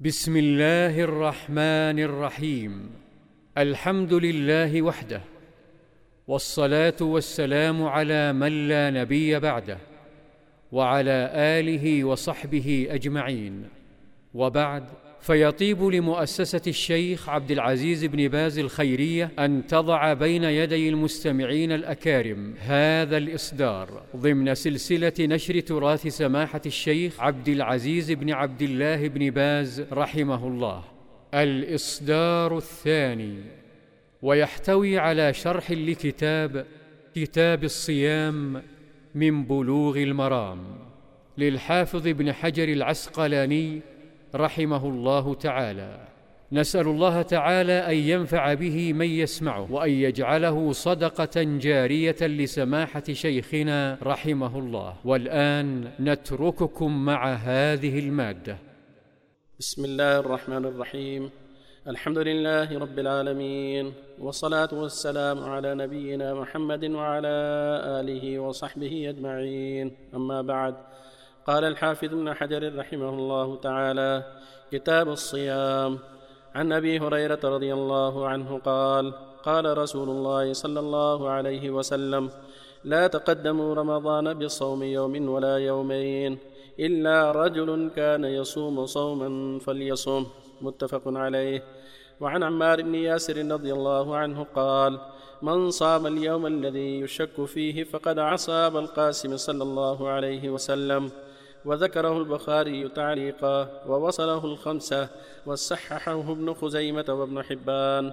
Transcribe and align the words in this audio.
بسم 0.00 0.36
الله 0.36 1.00
الرحمن 1.00 1.98
الرحيم 1.98 2.90
الحمد 3.58 4.12
لله 4.14 4.82
وحده 4.82 5.20
والصلاه 6.28 6.96
والسلام 7.00 7.82
على 7.82 8.32
من 8.32 8.68
لا 8.68 8.90
نبي 8.90 9.38
بعده 9.38 9.78
وعلى 10.72 11.30
اله 11.34 12.04
وصحبه 12.04 12.86
اجمعين 12.90 13.68
وبعد 14.34 14.84
فيطيب 15.20 15.82
لمؤسسة 15.82 16.62
الشيخ 16.66 17.28
عبد 17.28 17.50
العزيز 17.50 18.04
بن 18.04 18.28
باز 18.28 18.58
الخيرية 18.58 19.30
أن 19.38 19.66
تضع 19.66 20.12
بين 20.12 20.44
يدي 20.44 20.88
المستمعين 20.88 21.72
الأكارم 21.72 22.54
هذا 22.60 23.16
الإصدار 23.16 24.02
ضمن 24.16 24.54
سلسلة 24.54 25.12
نشر 25.20 25.60
تراث 25.60 26.06
سماحة 26.06 26.60
الشيخ 26.66 27.20
عبد 27.20 27.48
العزيز 27.48 28.12
بن 28.12 28.30
عبد 28.30 28.62
الله 28.62 29.08
بن 29.08 29.30
باز 29.30 29.84
رحمه 29.92 30.46
الله. 30.46 30.84
الإصدار 31.34 32.56
الثاني 32.56 33.34
ويحتوي 34.22 34.98
على 34.98 35.32
شرح 35.32 35.70
لكتاب 35.70 36.66
كتاب 37.14 37.64
الصيام 37.64 38.62
من 39.14 39.44
بلوغ 39.44 39.98
المرام 39.98 40.58
للحافظ 41.38 42.06
ابن 42.06 42.32
حجر 42.32 42.68
العسقلاني 42.68 43.80
رحمه 44.34 44.86
الله 44.86 45.34
تعالى. 45.34 46.00
نسأل 46.52 46.86
الله 46.86 47.22
تعالى 47.22 47.72
أن 47.72 47.96
ينفع 47.96 48.54
به 48.54 48.92
من 48.92 49.06
يسمعه 49.06 49.72
وأن 49.72 49.90
يجعله 49.90 50.72
صدقة 50.72 51.42
جارية 51.42 52.16
لسماحة 52.22 53.02
شيخنا 53.12 53.98
رحمه 54.02 54.58
الله 54.58 54.94
والآن 55.04 55.90
نترككم 56.00 57.04
مع 57.04 57.32
هذه 57.34 57.98
المادة. 57.98 58.56
بسم 59.58 59.84
الله 59.84 60.18
الرحمن 60.18 60.64
الرحيم. 60.64 61.30
الحمد 61.88 62.18
لله 62.18 62.78
رب 62.78 62.98
العالمين 62.98 63.92
والصلاة 64.18 64.68
والسلام 64.72 65.44
على 65.44 65.74
نبينا 65.74 66.34
محمد 66.34 66.84
وعلى 66.84 67.36
آله 68.00 68.38
وصحبه 68.38 69.10
أجمعين. 69.10 69.92
أما 70.14 70.42
بعد 70.42 70.74
قال 71.46 71.64
الحافظ 71.64 72.04
ابن 72.04 72.34
حجر 72.34 72.78
رحمه 72.78 73.08
الله 73.08 73.56
تعالى 73.56 74.24
كتاب 74.72 75.08
الصيام. 75.08 75.98
عن 76.54 76.72
أبي 76.72 76.98
هريرة 76.98 77.40
رضي 77.44 77.74
الله 77.74 78.28
عنه 78.28 78.58
قال 78.64 79.12
قال 79.42 79.78
رسول 79.78 80.08
الله 80.08 80.52
صلى 80.52 80.80
الله 80.80 81.28
عليه 81.30 81.70
وسلم 81.70 82.30
لا 82.84 83.06
تقدموا 83.06 83.74
رمضان 83.74 84.34
بصوم 84.34 84.82
يوم 84.82 85.28
ولا 85.28 85.56
يومين 85.58 86.38
إلا 86.80 87.32
رجل 87.32 87.90
كان 87.96 88.24
يصوم 88.24 88.86
صوما 88.86 89.58
فليصم 89.58 90.26
متفق 90.60 91.02
عليه. 91.06 91.62
وعن 92.20 92.42
عمار 92.42 92.82
بن 92.82 92.94
ياسر 92.94 93.36
رضي 93.52 93.72
الله 93.72 94.16
عنه 94.16 94.46
قال 94.54 94.98
من 95.42 95.70
صام 95.70 96.06
اليوم 96.06 96.46
الذي 96.46 97.00
يشك 97.00 97.44
فيه 97.44 97.84
فقد 97.84 98.18
عصى 98.18 98.66
القاسم 98.66 99.36
صلى 99.36 99.62
الله 99.62 100.08
عليه 100.08 100.50
وسلم. 100.50 101.10
وذكره 101.64 102.18
البخاري 102.18 102.88
تعليقا 102.88 103.68
ووصله 103.88 104.44
الخمسة 104.44 105.08
وصححه 105.46 106.20
ابن 106.32 106.54
خزيمة 106.54 107.04
وابن 107.08 107.42
حبان. 107.42 108.12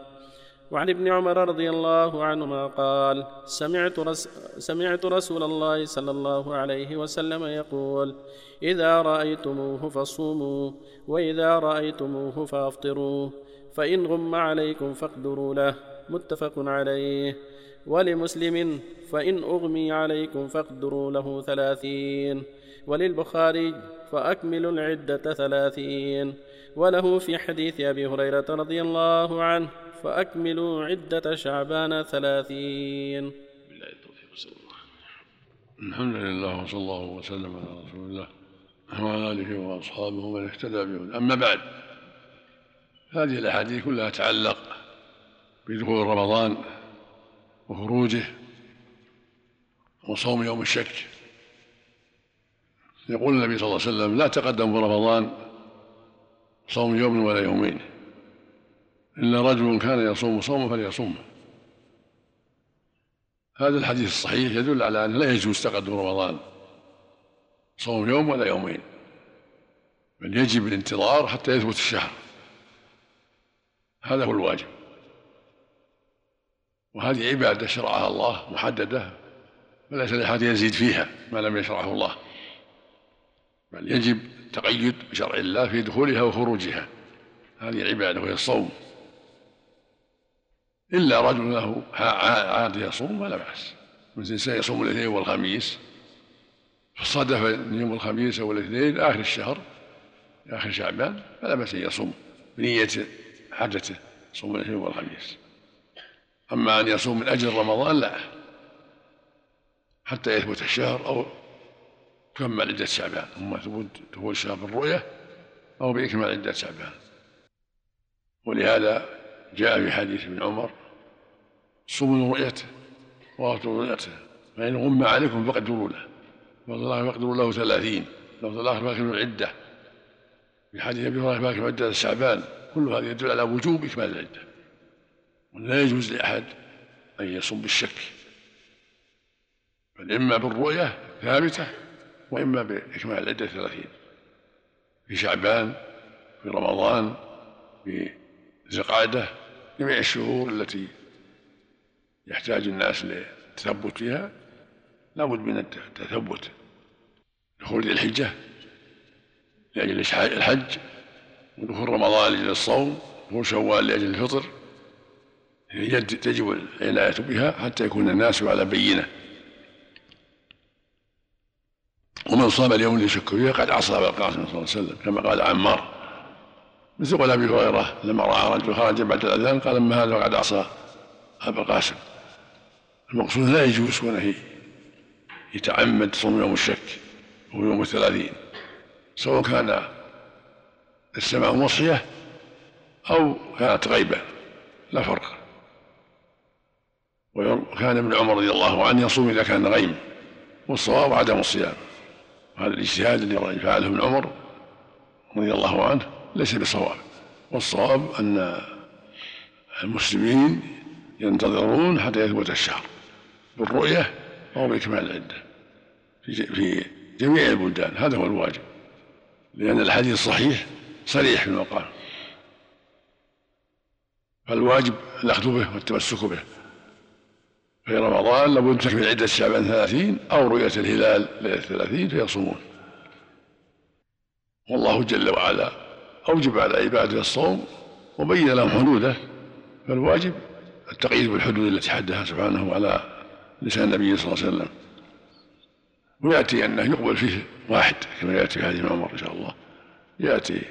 وعن 0.71 0.89
ابن 0.89 1.07
عمر 1.07 1.47
رضي 1.47 1.69
الله 1.69 2.23
عنهما 2.23 2.67
قال 2.67 3.25
سمعت, 3.45 3.99
رس 3.99 4.29
سمعت 4.57 5.05
رسول 5.05 5.43
الله 5.43 5.85
صلى 5.85 6.11
الله 6.11 6.55
عليه 6.55 6.97
وسلم 6.97 7.43
يقول 7.43 8.15
إذا 8.63 9.01
رأيتموه 9.01 9.89
فصوموا 9.89 10.71
وإذا 11.07 11.59
رأيتموه 11.59 12.45
فأفطروا 12.45 13.29
فإن 13.73 14.05
غم 14.05 14.35
عليكم 14.35 14.93
فاقدروا 14.93 15.53
له. 15.55 15.75
متفق 16.09 16.53
عليه. 16.57 17.37
ولمسلم 17.87 18.79
فإن 19.11 19.43
أغمي 19.43 19.91
عليكم 19.91 20.47
فاقدروا 20.47 21.11
له 21.11 21.41
ثلاثين. 21.41 22.43
وللبخاري 22.87 23.81
فأكملوا 24.11 24.71
العدة 24.71 25.33
ثلاثين. 25.33 26.33
وله 26.75 27.19
في 27.19 27.37
حديث 27.37 27.81
أبي 27.81 28.07
هريرة 28.07 28.45
رضي 28.49 28.81
الله 28.81 29.43
عنه 29.43 29.69
فأكملوا 30.03 30.85
عدة 30.85 31.35
شعبان 31.35 32.03
ثلاثين. 32.03 33.31
بالله 33.69 33.87
التوفيق 33.87 34.35
صلى 34.35 34.51
الله 34.51 34.77
الحمد 35.89 36.15
لله 36.15 36.63
وصلى 36.63 36.79
الله 36.79 37.01
وسلم 37.01 37.55
على 37.55 37.87
رسول 37.87 38.09
الله 38.09 38.27
وعلى 38.99 39.31
آله 39.31 39.59
وأصحابه 39.59 40.29
من 40.29 40.49
اهتدى 40.49 40.85
به 40.85 41.17
أما 41.17 41.35
بعد 41.35 41.59
هذه 43.11 43.39
الأحاديث 43.39 43.85
كلها 43.85 44.09
تتعلق 44.09 44.57
بدخول 45.67 46.07
رمضان 46.07 46.57
وخروجه 47.69 48.23
وصوم 50.09 50.43
يوم 50.43 50.61
الشك. 50.61 51.05
يقول 53.09 53.33
النبي 53.33 53.57
صلى 53.57 53.67
الله 53.67 53.81
عليه 53.81 53.97
وسلم 53.97 54.17
لا 54.17 54.27
تقدم 54.27 54.73
في 54.73 54.79
رمضان 54.79 55.31
صوم 56.67 56.95
يوم 56.95 57.25
ولا 57.25 57.43
يومين. 57.43 57.79
إلا 59.17 59.41
رجل 59.41 59.79
كان 59.79 60.11
يصوم 60.11 60.41
صوما 60.41 60.69
فليصومه. 60.69 61.23
هذا 63.57 63.77
الحديث 63.77 64.07
الصحيح 64.07 64.51
يدل 64.51 64.83
على 64.83 65.05
أنه 65.05 65.17
لا 65.17 65.33
يجوز 65.33 65.63
تقدم 65.63 65.99
رمضان 65.99 66.37
صوم 67.77 68.09
يوم 68.09 68.29
ولا 68.29 68.45
يومين 68.45 68.79
بل 70.19 70.37
يجب 70.37 70.67
الانتظار 70.67 71.27
حتى 71.27 71.51
يثبت 71.51 71.75
الشهر. 71.75 72.11
هذا 74.03 74.25
هو 74.25 74.31
الواجب. 74.31 74.67
وهذه 76.93 77.29
عبادة 77.29 77.67
شرعها 77.67 78.07
الله 78.07 78.53
محددة 78.53 79.11
فليس 79.89 80.11
لأحد 80.11 80.41
يزيد 80.41 80.73
فيها 80.73 81.09
ما 81.31 81.39
لم 81.39 81.57
يشرعه 81.57 81.93
الله. 81.93 82.15
بل 83.71 83.91
يجب 83.91 84.19
التقيد 84.45 84.95
بشرع 85.11 85.37
الله 85.37 85.67
في 85.67 85.81
دخولها 85.81 86.21
وخروجها. 86.21 86.87
هذه 87.59 87.81
العبادة 87.81 88.21
وهي 88.21 88.33
الصوم. 88.33 88.69
إلا 90.93 91.31
رجل 91.31 91.53
له 91.53 91.83
عاد 91.93 92.75
يصوم 92.75 93.19
فلا 93.19 93.37
بأس. 93.37 93.73
مثل 94.15 94.51
يصوم 94.51 94.83
الاثنين 94.83 95.07
والخميس. 95.07 95.77
فصادف 96.95 97.41
يوم 97.71 97.93
الخميس 97.93 98.39
أو 98.39 98.51
الاثنين 98.51 98.99
آخر 98.99 99.19
الشهر 99.19 99.57
آخر 100.49 100.71
شعبان 100.71 101.21
فلا 101.41 101.55
بأس 101.55 101.75
أن 101.75 101.81
يصوم 101.81 102.13
بنية 102.57 102.89
حاجته 103.51 103.95
صوم 104.33 104.55
الاثنين 104.55 104.77
والخميس. 104.77 105.37
أما 106.53 106.79
أن 106.79 106.87
يصوم 106.87 107.19
من 107.19 107.27
أجل 107.27 107.53
رمضان 107.53 107.99
لا 107.99 108.17
حتى 110.05 110.33
يثبت 110.33 110.61
الشهر 110.61 111.05
أو 111.05 111.25
تكمل 112.37 112.67
عدة 112.67 112.85
شعبان 112.85 113.25
أما 113.37 113.57
ثبوت 113.57 113.85
دخول 114.13 114.31
الشهر 114.31 114.55
بالرؤية 114.55 115.03
أو 115.81 115.93
بإكمال 115.93 116.29
عدة 116.29 116.51
شعبان 116.51 116.91
ولهذا 118.45 119.05
جاء 119.53 119.83
في 119.83 119.91
حديث 119.91 120.23
ابن 120.23 120.43
عمر 120.43 120.71
صوموا 121.87 122.37
رؤيته 122.37 122.65
وأفطروا 123.39 123.85
رؤيته 123.85 124.11
فإن 124.57 124.75
غم 124.75 125.03
عليكم 125.03 125.51
فاقدروا 125.51 125.89
له. 125.89 126.07
فاقدروا 126.67 127.35
له 127.35 127.51
ثلاثين. 127.51 128.05
لو 128.41 128.61
الآخر 128.61 128.81
فاكملوا 128.81 129.13
العدة. 129.13 129.51
في 130.71 130.81
حديث 130.81 131.05
أبي 131.05 131.19
هريرة 131.19 131.41
فاكملوا 131.41 131.67
عدة 131.67 131.91
شعبان 131.91 132.43
كل 132.75 132.89
هذا 132.89 133.11
يدل 133.11 133.31
على 133.31 133.41
وجوب 133.41 133.85
إكمال 133.85 134.11
العدة. 134.11 134.41
ولا 135.53 135.81
يجوز 135.81 136.13
لأحد 136.13 136.43
أن 137.19 137.25
يصوم 137.25 137.61
بالشك. 137.61 137.95
بل 139.99 140.11
إما 140.11 140.37
بالرؤية 140.37 140.97
ثابتة 141.21 141.67
وإما 142.31 142.63
بإكمال 142.63 143.17
العدة 143.17 143.47
ثلاثين 143.47 143.85
في 145.07 145.15
شعبان 145.15 145.73
في 146.43 146.49
رمضان 146.49 147.13
في 147.85 148.09
القعدة 148.73 149.29
جميع 149.79 149.97
الشهور 149.97 150.49
التي 150.49 150.87
يحتاج 152.27 152.67
الناس 152.67 153.05
للتثبت 153.05 153.97
فيها 153.97 154.31
لابد 155.15 155.39
من 155.39 155.57
التثبت. 155.57 156.51
دخول 157.61 157.83
ذي 157.83 157.91
الحجة 157.91 158.31
لأجل 159.75 159.99
الحج 160.13 160.77
ودخول 161.57 161.89
رمضان 161.89 162.33
لأجل 162.33 162.49
الصوم 162.49 162.99
ودخول 163.25 163.45
شوال 163.45 163.87
لأجل 163.87 164.05
الفطر. 164.05 164.45
تجب 166.21 166.51
العناية 166.81 167.15
بها 167.19 167.51
حتى 167.51 167.85
يكون 167.85 168.09
الناس 168.09 168.43
على 168.43 168.65
بينة. 168.65 169.07
ومن 172.29 172.49
صام 172.49 172.73
اليوم 172.73 172.93
اللي 172.95 173.05
يشك 173.05 173.29
فيه 173.29 173.51
قد 173.51 173.69
عصى 173.69 173.97
ابا 173.97 174.09
القاسم 174.09 174.33
صلى 174.33 174.43
الله 174.43 174.53
عليه 174.53 174.63
وسلم 174.63 174.97
كما 175.05 175.21
قال 175.29 175.41
عمار. 175.41 175.97
مثل 176.99 177.17
قول 177.17 177.31
أبي 177.31 177.45
هريرة 177.45 177.93
لما 178.03 178.23
رأى 178.23 178.57
رجل 178.57 178.75
خرج 178.75 179.01
بعد 179.01 179.25
الأذان 179.25 179.59
قال 179.59 179.75
اما 179.75 180.03
هذا 180.03 180.15
وقد 180.15 180.35
عصى 180.35 180.65
ابا 181.41 181.61
القاسم 181.61 181.95
المقصود 183.13 183.49
لا 183.49 183.63
يجوز 183.63 183.99
كونه 183.99 184.33
يتعمد 185.53 186.15
صوم 186.15 186.39
يوم 186.39 186.53
الشك 186.53 186.99
وهو 187.53 187.63
يوم 187.63 187.81
الثلاثين 187.81 188.33
سواء 189.15 189.41
كان 189.41 189.81
السماء 191.17 191.53
مصحية 191.53 192.05
أو 193.09 193.35
كانت 193.59 193.87
غيبة 193.87 194.21
لا 194.91 195.01
فرق. 195.01 195.37
وكان 197.35 197.97
ابن 197.97 198.15
عمر 198.15 198.37
رضي 198.37 198.51
الله 198.51 198.87
عنه 198.87 199.05
يصوم 199.05 199.29
إذا 199.29 199.43
كان 199.43 199.67
غيم 199.67 199.95
والصواب 200.67 201.13
عدم 201.13 201.39
الصيام. 201.39 201.73
وهذا 202.57 202.73
الاجتهاد 202.73 203.21
الذي 203.21 203.59
فعله 203.59 203.87
ابن 203.87 204.01
عمر 204.01 204.31
رضي 205.37 205.51
الله 205.53 205.85
عنه 205.85 206.01
ليس 206.35 206.55
بصواب 206.55 206.97
والصواب 207.51 208.11
أن 208.19 208.61
المسلمين 209.83 210.61
ينتظرون 211.19 211.99
حتى 211.99 212.19
يثبت 212.19 212.49
الشهر 212.49 212.81
بالرؤية 213.57 214.13
أو 214.55 214.67
بإكمال 214.67 214.99
العدة 214.99 215.35
في 216.25 216.85
جميع 217.19 217.47
البلدان 217.47 217.97
هذا 217.97 218.17
هو 218.17 218.25
الواجب 218.25 218.61
لأن 219.53 219.79
الحديث 219.79 220.13
الصحيح 220.13 220.65
صريح 221.05 221.41
في 221.41 221.47
المقام 221.47 221.85
فالواجب 224.47 224.93
الأخذ 225.23 225.51
به 225.51 225.73
والتمسك 225.73 226.25
به. 226.25 226.39
في 227.87 227.97
رمضان 227.97 228.53
لابد 228.53 228.77
تكمل 228.77 229.07
عدة 229.07 229.25
شعبان 229.25 229.63
ثلاثين 229.67 230.17
أو 230.31 230.47
رؤية 230.47 230.71
الهلال 230.77 231.27
ليلة 231.41 231.61
ثلاثين 231.61 232.09
فيصومون. 232.09 232.55
والله 234.69 235.03
جل 235.03 235.29
وعلا 235.29 235.71
أوجب 236.29 236.59
على 236.59 236.77
عباده 236.77 237.19
الصوم 237.19 237.65
وبين 238.17 238.49
لهم 238.49 238.69
حدوده 238.69 239.15
فالواجب 239.87 240.33
التقييد 240.91 241.29
بالحدود 241.29 241.73
التي 241.73 241.91
حدها 241.91 242.25
سبحانه 242.25 242.73
على 242.73 243.01
لسان 243.61 243.83
النبي 243.83 244.17
صلى 244.17 244.33
الله 244.33 244.45
عليه 244.45 244.55
وسلم. 244.55 244.69
ويأتي 246.23 246.65
أنه 246.65 246.81
يقبل 246.81 247.17
فيه 247.17 247.45
واحد 247.69 247.95
كما 248.21 248.33
يأتي 248.33 248.59
في 248.59 248.65
حديث 248.65 248.85
عمر 248.85 249.11
إن 249.13 249.17
شاء 249.17 249.31
الله. 249.31 249.53
يأتي 250.19 250.61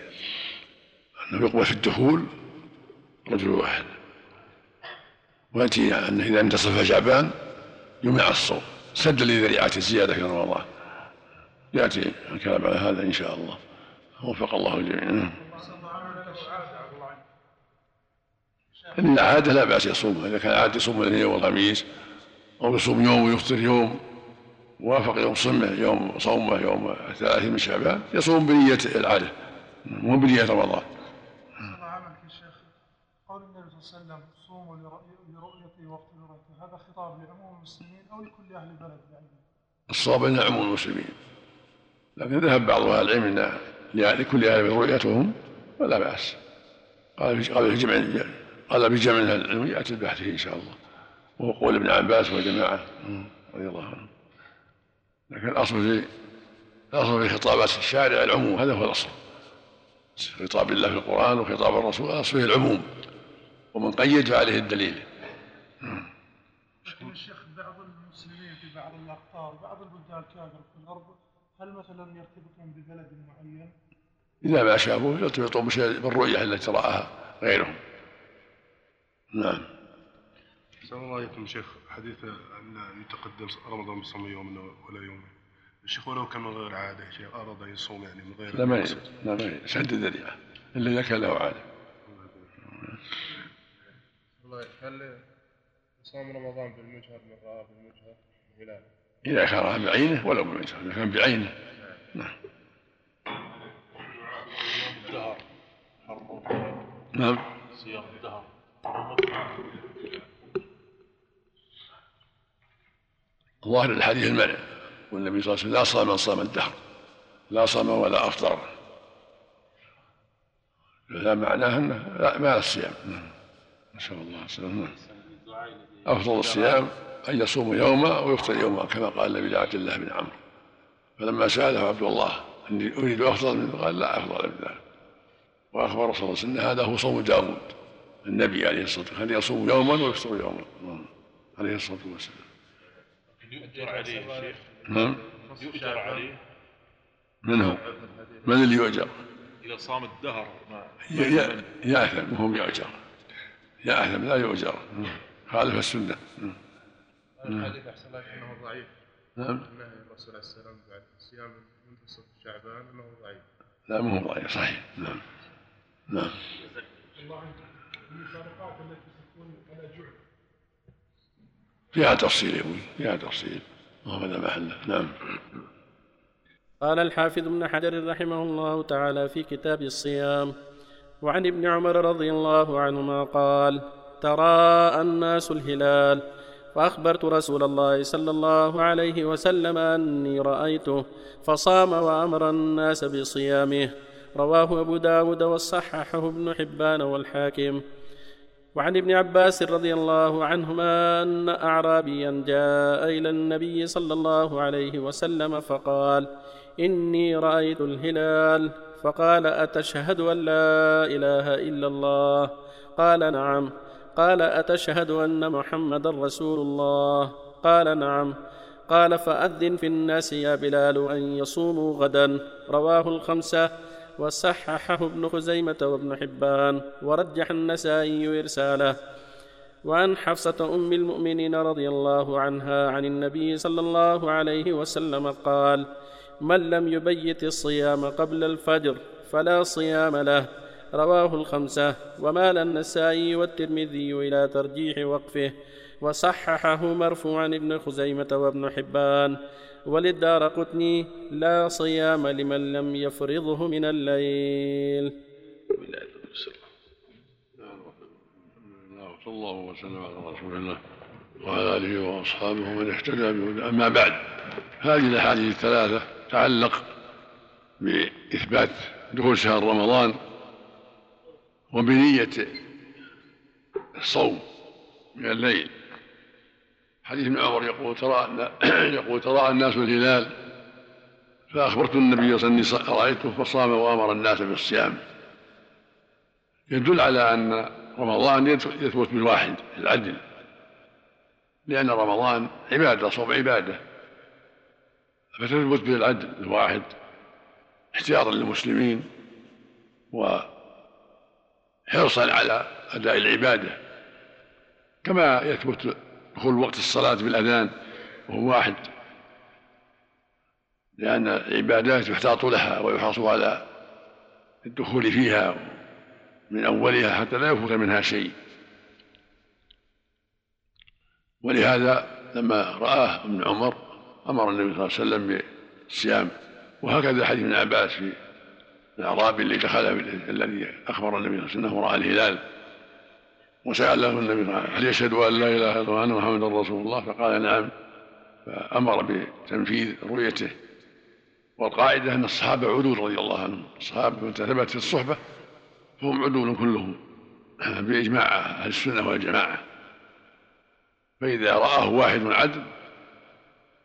أنه 1.33 1.47
يقبل 1.47 1.65
في 1.65 1.73
الدخول 1.73 2.25
رجل 3.31 3.49
واحد. 3.49 3.85
ويأتي 5.57 5.95
أنه 5.95 6.25
إذا 6.25 6.41
انتصف 6.41 6.83
شعبان 6.83 7.31
يمنع 8.03 8.29
الصوم. 8.29 8.61
سدا 8.95 9.25
لذريعة 9.25 9.71
الزيادة 9.77 10.15
في 10.15 10.23
رمضان. 10.23 10.65
يأتي 11.75 12.13
الكلام 12.33 12.67
على 12.67 12.77
هذا 12.77 13.03
إن 13.03 13.13
شاء 13.13 13.35
الله. 13.35 13.59
وفق 14.25 14.55
الله 14.55 14.75
الجميع. 14.75 15.31
إن 18.99 19.19
عادة 19.19 19.53
لا 19.53 19.65
بأس 19.65 19.87
يصومها. 19.87 20.29
إذا 20.29 20.39
كان 20.39 20.53
عادة 20.53 20.77
يصوم 20.77 21.03
الأثنين 21.03 21.25
والخميس 21.25 21.85
أو 22.63 22.75
يصوم 22.75 23.05
يوم 23.05 23.23
ويفطر 23.25 23.59
يوم 23.59 24.01
وافق 24.81 25.19
يوم 25.19 25.35
صمه 25.35 25.71
يوم 25.71 26.19
صومه 26.19 26.61
يوم 26.61 26.97
الثلاثين 27.09 27.53
من 27.53 27.59
شعبان 27.59 28.01
يصوم 28.15 28.47
بنية 28.47 28.79
العادة. 28.95 29.29
مو 29.87 30.17
بنية 30.19 30.45
رمضان. 30.45 30.83
قول 33.29 33.43
النبي 33.43 33.71
صلى 33.71 34.01
الله 34.01 34.15
عليه 34.15 34.15
وسلم 34.15 34.21
صوموا 34.49 34.77
لرؤيتي 34.77 35.87
وافطروا 35.87 36.37
خطاب 37.07 37.23
لعموم 37.29 37.57
المسلمين 37.57 38.03
أو 38.13 38.23
لكل 38.23 38.57
أهل 38.57 38.69
البلد 38.69 39.01
يعني. 39.13 39.27
الصواب 39.91 40.25
ان 40.25 40.41
عموم 40.41 40.67
المسلمين. 40.67 41.09
لكن 42.17 42.39
ذهب 42.39 42.67
بعض 42.67 42.83
أهل 42.83 43.11
العلم 43.11 43.25
ان 43.25 43.53
لكل 43.95 44.45
أهل 44.45 44.69
رؤيتهم 44.69 45.33
فلا 45.79 45.99
بأس. 45.99 46.37
قال 47.19 47.55
قال 47.55 47.77
في 47.77 47.87
جمع 47.87 48.25
قال 48.69 48.91
بجمع 48.91 49.19
أهل 49.19 49.45
العلم 49.45 49.67
يأتي 49.67 49.95
البحث 49.95 50.23
إن 50.23 50.37
شاء 50.37 50.55
الله. 50.55 50.75
وهو 51.39 51.53
قول 51.53 51.77
ابن 51.77 51.91
عباس 51.91 52.33
وجماعه 52.33 52.81
رضي 53.55 53.69
الله 53.69 53.85
عنهم. 53.85 54.09
لكن 55.31 55.49
الأصل 55.49 55.83
في 55.83 56.05
الأصل 56.95 57.23
في 57.23 57.29
خطابات 57.29 57.69
الشارع 57.79 58.25
العموم. 58.25 58.59
هذا 58.59 58.75
هو 58.75 58.85
الأصل. 58.85 59.09
خطاب 60.17 60.71
الله 60.71 60.89
في 60.89 60.95
القرآن 60.95 61.39
وخطاب 61.39 61.79
الرسول. 61.79 62.11
الأصل 62.11 62.39
فيه 62.39 62.45
العموم. 62.45 62.83
ومن 63.75 63.93
قيد 63.93 64.29
فعليه 64.29 64.59
الدليل. 64.59 65.03
لكن 66.87 67.11
الشيخ 67.11 67.47
بعض 67.57 67.75
المسلمين 67.81 68.55
في 68.55 68.75
بعض 68.75 68.95
الأقطار 68.95 69.55
بعض 69.63 69.83
البلدان 69.83 70.19
الكافره 70.19 70.65
في 70.75 70.83
الأرض 70.83 71.17
هل 71.61 71.73
مثلا 71.73 72.19
يرتبطون 72.19 72.73
ببلد 72.77 73.27
معين؟ 73.29 73.73
اذا 74.45 74.63
ما 74.63 74.77
شافوا 74.77 75.19
يرتبطون 75.19 75.69
بالرؤيه 75.77 76.43
التي 76.43 76.71
راها 76.71 77.35
غيرهم. 77.43 77.75
نعم. 79.35 79.67
أحسن 80.79 80.97
الله 80.97 81.17
عليكم 81.17 81.47
شيخ. 81.47 81.67
حديث 81.89 82.25
أن 82.25 83.01
يتقدم 83.01 83.49
رمضان 83.69 84.01
بصوم 84.01 84.27
يوم 84.27 84.57
ولا 84.89 85.07
يوم. 85.07 85.25
الشيخ 85.85 86.09
ولو 86.09 86.29
كان 86.29 86.43
من 86.43 86.51
غير 86.51 86.75
عادة 86.75 87.11
شيخ 87.11 87.35
أراد 87.35 87.63
أن 87.63 87.69
يصوم 87.69 88.03
يعني 88.03 88.23
من 88.23 88.35
غير 88.39 88.57
لا 88.57 88.65
ما 88.65 88.85
لا 89.25 89.35
ما 89.35 89.67
سد 89.67 89.93
الذريعة 89.93 90.37
إلا 90.77 90.91
إذا 90.91 91.03
كان 91.03 91.21
له 91.21 91.39
عادة. 91.39 91.63
هل 94.83 95.19
صوم 96.13 96.37
رمضان 96.37 96.73
بالمجهر 96.73 97.21
من 97.27 97.37
رأى 97.45 97.67
بالمجهر 97.69 98.15
الهلال 98.57 98.83
إذا 99.27 99.47
كان 99.47 99.59
رأى 99.59 99.85
بعينه 99.85 100.27
ولو 100.27 100.45
بالمجهر 100.45 100.81
إذا 100.81 100.95
كان 100.95 101.11
بعينه. 101.11 101.55
نعم. 102.15 102.37
نعم. 107.13 107.39
صيام 107.77 108.05
الدهر. 108.17 108.45
ظاهر 113.65 113.91
الحديث 113.91 114.27
المنع 114.27 114.57
والنبي 115.13 115.43
صلى 115.43 115.55
الله 115.55 115.61
عليه 115.61 115.71
وسلم 115.71 115.73
لا 115.73 115.85
صام 115.85 116.09
من 116.09 116.17
صام 116.17 116.41
الدهر. 116.41 116.73
لا 117.51 117.67
صام 117.67 117.89
ولا 117.89 118.29
أفطر. 118.29 118.59
هذا 121.11 121.35
معناه 121.35 121.79
إنه 121.79 122.17
لا 122.19 122.39
ما 122.39 122.59
الصيام 122.59 122.95
نسال 123.95 124.17
الله. 124.17 124.45
السلامه 124.45 124.89
أفضل 126.07 126.39
الصيام 126.39 126.89
أن 127.29 127.41
يصوم 127.41 127.75
يوما 127.75 128.19
ويفطر 128.19 128.57
يوما 128.61 128.85
كما 128.85 129.09
قال 129.09 129.37
النبي 129.37 129.55
لعبد 129.55 129.75
الله 129.75 129.97
بن 129.97 130.13
عمرو. 130.13 130.33
فلما 131.19 131.49
سأله 131.49 131.89
عبد 131.89 132.03
الله 132.03 132.45
أني 132.71 132.97
أريد 132.97 133.23
أفضل 133.23 133.57
منه 133.57 133.83
قال 133.83 133.99
لا 133.99 134.19
أفضل 134.19 134.49
من 134.49 134.55
ذلك. 134.61 134.81
وأخبر 135.73 136.13
صلى 136.13 136.23
الله 136.23 136.23
عليه 136.23 136.31
وسلم 136.33 136.59
هذا 136.59 136.83
هو 136.83 136.97
صوم 136.97 137.21
داود 137.21 137.59
النبي 138.27 138.67
عليه 138.67 138.83
الصلاة 138.83 139.05
والسلام. 139.05 139.29
كان 139.29 139.39
يصوم 139.39 139.69
يوما 139.69 139.95
ويفطر 139.95 140.37
يوما؟ 140.37 141.05
عليه 141.59 141.75
الصلاة 141.75 141.99
والسلام. 142.13 142.47
يؤجر 143.51 143.89
عليه 143.89 144.05
شيخ؟ 144.05 144.57
نعم. 144.89 145.17
يؤجر 145.61 145.99
عليه؟ 145.99 146.39
من 147.43 147.63
هو؟ 147.63 147.77
من 148.47 148.63
اللي 148.63 148.77
يؤجر؟ 148.77 149.09
إذا 149.65 149.77
صام 149.77 150.05
الدهر 150.05 150.47
يأثم 151.85 152.33
وهو 152.33 152.55
يؤجر. 152.55 152.87
يأثم 153.85 154.25
لا 154.25 154.37
يؤجر. 154.37 154.75
خالف 155.51 155.75
السنة. 155.75 156.17
الحديث 157.45 157.87
أحسن 157.87 158.09
الله 158.09 158.35
أنه 158.35 158.63
ضعيف. 158.63 158.87
نعم. 159.37 159.57
نهي 159.79 159.87
الرسول 160.07 160.35
عليه 160.35 160.39
السلام 160.39 160.77
بعد 160.91 161.03
صيام 161.19 161.51
منتصف 161.91 162.25
شعبان 162.45 162.87
أنه 162.93 163.05
ضعيف. 163.23 163.43
لا 163.89 164.01
ما 164.01 164.21
هو 164.21 164.29
ضعيف 164.29 164.51
صحيح. 164.51 164.85
نعم. 164.99 165.21
نعم. 166.09 166.31
الله 167.23 167.41
عنك. 167.41 167.55
المفارقات 168.11 168.75
التي 168.81 169.11
تكون 169.35 169.55
على 169.71 169.89
جعل 169.89 170.13
فيها 171.93 172.15
تفصيل 172.15 172.55
يا 172.55 172.61
أبوي 172.61 172.81
فيها 172.97 173.17
تفصيل. 173.17 173.61
وهذا 174.07 174.39
محله 174.39 174.77
نعم. 174.87 175.09
قال 176.81 176.99
الحافظ 176.99 177.39
ابن 177.39 177.69
حجر 177.69 178.07
رحمه 178.07 178.43
الله 178.43 178.83
تعالى 178.83 179.29
في 179.29 179.43
كتاب 179.43 179.83
الصيام 179.83 180.55
وعن 181.23 181.47
ابن 181.47 181.67
عمر 181.67 181.97
رضي 181.97 182.31
الله 182.31 182.81
عنهما 182.81 183.25
قال 183.25 183.83
تراءى 184.21 185.01
الناس 185.01 185.51
الهلال. 185.51 186.21
فأخبرت 186.75 187.25
رسول 187.25 187.63
الله 187.63 188.03
صلى 188.03 188.31
الله 188.31 188.83
عليه 188.83 189.25
وسلم 189.25 189.79
أني 189.79 190.41
رأيته 190.41 191.05
فصام 191.45 191.93
وأمر 191.93 192.51
الناس 192.51 193.05
بصيامه. 193.05 193.91
رواه 194.37 194.81
أبو 194.81 194.97
داود 194.97 195.43
وصححه 195.43 196.29
ابن 196.29 196.55
حبان 196.55 197.03
والحاكم. 197.03 197.81
وعن 198.75 198.97
ابن 198.97 199.11
عباس 199.13 199.63
رضي 199.63 199.95
الله 199.95 200.45
عنهما 200.45 201.23
أن 201.23 201.49
اعرابيا 201.49 202.45
جاء 202.47 203.09
إلى 203.09 203.31
النبي 203.31 203.87
صلى 203.87 204.13
الله 204.13 204.61
عليه 204.61 204.99
وسلم 204.99 205.61
فقال 205.61 206.27
إني 206.81 207.37
رأيت 207.37 207.81
الهلال. 207.81 208.71
فقال 209.03 209.47
أتشهد 209.47 210.21
أن 210.21 210.37
لا 210.45 211.07
إله 211.07 211.55
إلا 211.55 211.87
الله؟ 211.87 212.51
قال 212.99 213.33
نعم. 213.33 213.71
قال 214.17 214.43
أتشهد 214.43 215.11
أن 215.11 215.53
محمدا 215.53 216.11
رسول 216.11 216.59
الله؟ 216.59 217.31
قال 217.65 217.99
نعم. 217.99 218.35
قال 218.89 219.19
فأذن 219.19 219.77
في 219.77 219.87
الناس 219.87 220.33
يا 220.33 220.55
بلال 220.55 221.11
أن 221.11 221.37
يصوموا 221.37 222.05
غدا. 222.05 222.39
رواه 222.71 223.09
الخمسة. 223.09 223.71
وصححه 224.19 224.95
ابن 224.95 225.29
خزيمة 225.29 225.77
وابن 225.83 226.17
حبان. 226.17 226.81
ورجح 227.03 227.51
النسائي 227.51 228.41
إرساله. 228.41 228.97
وعن 229.85 230.17
حفصة 230.17 230.75
أم 230.75 230.93
المؤمنين 230.93 231.55
رضي 231.55 231.89
الله 231.89 232.41
عنها 232.41 232.91
عن 232.91 233.05
النبي 233.05 233.57
صلى 233.57 233.81
الله 233.81 234.31
عليه 234.31 234.73
وسلم 234.73 235.31
قال 235.31 235.87
من 236.41 236.71
لم 236.71 236.89
يبيت 236.89 237.45
الصيام 237.45 238.05
قبل 238.05 238.45
الفجر 238.45 238.97
فلا 239.33 239.63
صيام 239.63 240.17
له. 240.17 240.66
رواه 240.95 241.35
الخمسة. 241.35 241.97
ومال 242.21 242.59
النسائي 242.59 243.37
والترمذي 243.37 244.15
إلى 244.15 244.49
ترجيح 244.49 244.99
وقفه. 244.99 245.53
وصححه 246.01 246.87
مرفوعا 246.87 247.47
ابن 247.47 247.79
خزيمة 247.79 248.29
وابن 248.33 248.71
حبان. 248.71 249.37
وللدار 249.87 250.49
قتني 250.49 251.07
لا 251.31 251.69
صيام 251.69 252.27
لمن 252.27 252.73
لم 252.73 252.97
يفرضه 252.97 253.69
من 253.69 253.85
الليل. 253.85 255.13
صلى 259.27 259.35
الله 259.35 259.57
وسلم 259.57 260.05
على 260.05 260.37
رسول 260.37 260.57
الله 260.57 260.79
وعلى 261.45 261.77
آله 261.77 262.09
وأصحابه 262.09 262.61
من 262.61 262.91
اهتدى 262.91 263.33
بهدى 263.33 263.69
أما 263.69 263.89
بعد 263.89 264.13
هذه 264.81 265.09
الأحاديث 265.09 265.55
الثلاثة 265.55 266.03
تعلق 266.31 266.83
بإثبات 267.81 268.71
دخول 269.15 269.39
شهر 269.39 269.63
رمضان 269.63 270.15
وبنية 271.73 272.31
الصوم 273.97 274.41
من 275.15 275.31
الليل. 275.31 275.71
حديث 277.05 277.27
ابن 277.27 277.39
عمر 277.39 277.65
يقول 277.65 277.97
ترى 277.97 278.53
يقول 278.99 279.21
ترى 279.21 279.49
الناس 279.49 279.77
الهلال 279.77 280.31
فأخبرت 281.55 281.95
النبي 281.95 282.39
صلى 282.39 282.49
الله 282.49 282.61
عليه 282.61 282.61
وسلم 282.61 282.95
رأيته 282.95 283.31
فصام 283.31 283.71
وأمر 283.71 284.13
الناس 284.13 284.43
بالصيام. 284.43 284.99
يدل 286.71 287.01
على 287.01 287.35
أن 287.35 287.71
رمضان 287.99 288.47
يثبت 288.47 289.09
بالواحد 289.09 289.55
العدل. 289.79 290.17
لأن 291.67 291.91
رمضان 291.91 292.49
عبادة 292.73 293.09
صوم 293.09 293.33
عبادة. 293.33 293.81
فتثبت 295.39 295.81
بالعدل 295.81 296.29
الواحد 296.41 296.83
احتياطا 297.95 298.31
للمسلمين 298.31 299.05
وحرصا 301.89 302.33
على 302.33 302.67
أداء 302.91 303.17
العبادة. 303.17 303.79
كما 305.05 305.43
يثبت 305.43 305.97
دخول 306.37 306.59
وقت 306.59 306.75
الصلاة 306.75 307.15
بالأذان 307.15 307.71
وهو 308.29 308.49
واحد 308.49 308.75
لأن 310.99 311.29
العبادات 311.29 312.09
يحتاط 312.09 312.45
لها 312.45 312.81
ويحرص 312.81 313.19
على 313.19 313.67
الدخول 314.67 315.13
فيها 315.13 315.55
من 316.51 316.65
أولها 316.65 317.15
حتى 317.15 317.39
لا 317.39 317.51
يفوت 317.51 317.73
منها 317.73 318.01
شيء. 318.01 318.31
ولهذا 321.43 322.07
لما 322.35 322.63
رآه 322.63 323.25
ابن 323.25 323.45
عمر 323.49 323.77
أمر 324.29 324.51
النبي 324.51 324.75
صلى 324.75 324.85
الله 324.87 324.95
عليه 324.99 325.27
وسلم 325.27 325.43
بالصيام 325.87 326.29
وهكذا 326.83 327.27
حديث 327.27 327.43
ابن 327.45 327.55
عباس 327.55 327.91
في 327.91 328.13
الأعرابي 328.99 329.43
اللي 329.43 329.57
دخل 329.57 329.87
الذي 330.29 330.67
أخبر 330.89 331.19
النبي 331.19 331.37
صلى 331.37 331.47
الله 331.47 331.47
عليه 331.47 331.47
وسلم 331.47 331.65
أنه 331.65 331.81
رأى 331.81 331.97
الهلال. 331.97 332.39
وسأله 333.65 334.11
النبي 334.11 334.53
هل 334.53 334.87
يشهد 334.87 335.13
أن 335.13 335.33
لا 335.33 335.49
إله 335.49 335.73
إلا 335.73 335.81
الله 335.81 335.93
وأن 335.93 336.09
محمدا 336.09 336.61
رسول 336.61 336.87
الله؟ 336.87 337.01
فقال 337.01 337.43
نعم. 337.43 337.69
فأمر 338.47 339.03
بتنفيذ 339.03 339.95
رؤيته. 340.03 340.51
والقاعدة 341.59 342.15
أن 342.15 342.25
الصحابة 342.25 342.79
عدول 342.79 342.99
رضي 342.99 343.15
الله 343.15 343.43
عنهم. 343.43 343.65
الصحابة 343.79 344.27
متى 344.27 344.47
ثبت 344.47 344.71
في 344.71 344.77
الصحبة 344.77 345.17
فهم 346.01 346.25
عدول 346.25 346.57
كلهم 346.57 346.97
بإجماع 347.87 348.37
أهل 348.37 348.69
السنة 348.69 349.09
والجماعة. 349.09 349.59
فإذا 351.21 351.55
رآه 351.55 351.89
واحد 351.89 352.27
عدل 352.27 352.63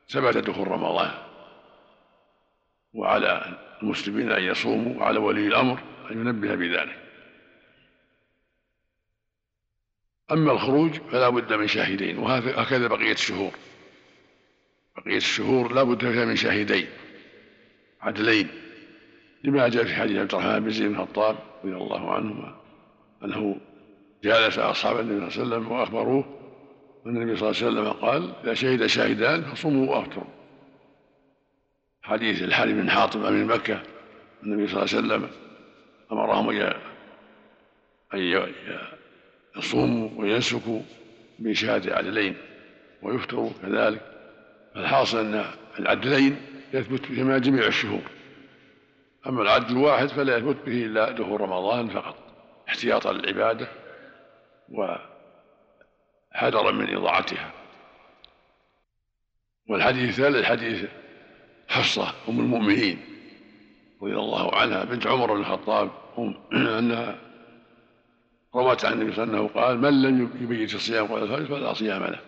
ثبت 0.10 0.38
دخول 0.38 0.68
رمضان. 0.68 1.12
وعلى 2.93 3.60
المسلمين 3.81 4.31
أن 4.31 4.43
يصوموا 4.43 5.00
وعلى 5.00 5.19
ولي 5.19 5.48
الأمر 5.48 5.79
أن 6.12 6.19
ينبه 6.19 6.55
بذلك. 6.55 6.98
أما 10.31 10.51
الخروج 10.51 10.91
فلا 10.91 11.29
بد 11.29 11.53
من 11.53 11.67
شاهدين 11.67 12.17
وهكذا 12.17 12.88
بقية 12.88 13.12
الشهور. 13.12 13.51
بقية 14.98 15.17
الشهور 15.17 15.74
لا 15.74 15.83
بد 15.83 16.12
فيها 16.12 16.25
من 16.25 16.36
شاهدين 16.36 16.88
عدلين. 18.01 18.48
لما 19.43 19.67
جاء 19.67 19.83
في 19.83 19.95
حديث 19.95 20.17
عبد 20.17 20.33
الرحمن 20.33 20.60
بن 20.60 20.69
زيد 20.69 20.88
بن 20.88 20.93
الخطاب 20.93 21.38
رضي 21.63 21.75
الله 21.75 22.12
عنهما 22.13 22.55
أنه 23.24 23.57
جالس 24.24 24.60
أصحاب 24.60 25.00
النبي 25.00 25.29
صلى 25.29 25.43
الله 25.43 25.55
عليه 25.55 25.65
وسلم 25.65 25.71
وأخبروه 25.71 26.25
أن 27.05 27.17
النبي 27.17 27.36
صلى 27.36 27.50
الله 27.50 27.62
عليه 27.62 27.89
وسلم 27.89 27.91
قال 27.91 28.33
إذا 28.43 28.53
شهد 28.53 28.86
شاهدان 28.86 29.41
فصوموا 29.41 29.95
وأفطروا. 29.95 30.40
حديث 32.03 32.41
الحارث 32.41 32.72
بن 32.72 32.89
حاطب 32.89 33.25
امير 33.25 33.46
مكه 33.46 33.84
النبي 34.43 34.67
صلى 34.67 34.84
الله 34.84 34.96
عليه 34.96 35.08
وسلم 35.08 35.29
أمرهم 36.12 36.50
أن 38.13 38.53
يصوموا 39.58 40.10
وينسكوا 40.15 40.81
بشهادة 41.39 41.96
عدلين 41.96 42.38
ويفطروا 43.01 43.51
كذلك. 43.62 44.01
فالحاصل 44.75 45.17
أن 45.17 45.46
العدلين 45.79 46.41
يثبت 46.74 47.05
فيما 47.05 47.38
جميع 47.38 47.67
الشهور. 47.67 48.01
أما 49.27 49.41
العدل 49.41 49.77
الواحد 49.77 50.08
فلا 50.08 50.38
يثبت 50.38 50.58
به 50.65 50.86
إلا 50.86 51.12
دخول 51.12 51.41
رمضان 51.41 51.89
فقط 51.89 52.15
احتياطا 52.70 53.13
للعبادة 53.13 53.67
وحذرا 54.70 56.72
من 56.72 56.96
إضاعتها. 56.96 57.51
والحديث 59.70 60.10
الثالث 60.10 60.46
حديث 60.46 60.89
حفصة 61.71 62.13
أم 62.29 62.39
المؤمنين. 62.39 62.99
رضي 64.01 64.15
الله 64.15 64.55
عنها 64.55 64.83
بنت 64.83 65.07
عمر 65.07 65.33
بن 65.33 65.39
الخطاب 65.39 65.91
أنها 66.53 67.17
روت 68.55 68.85
عن 68.85 68.93
النبي 68.93 69.13
صلى 69.13 69.23
الله 69.23 69.37
عليه 69.37 69.45
وسلم 69.45 69.61
قال 69.61 69.77
من 69.77 70.01
لم 70.01 70.29
يبيت 70.41 70.75
الصيام 70.75 71.07
قبل 71.07 71.23
الفجر 71.23 71.45
فلا 71.45 71.73
صيام 71.73 72.03
له. 72.03 72.19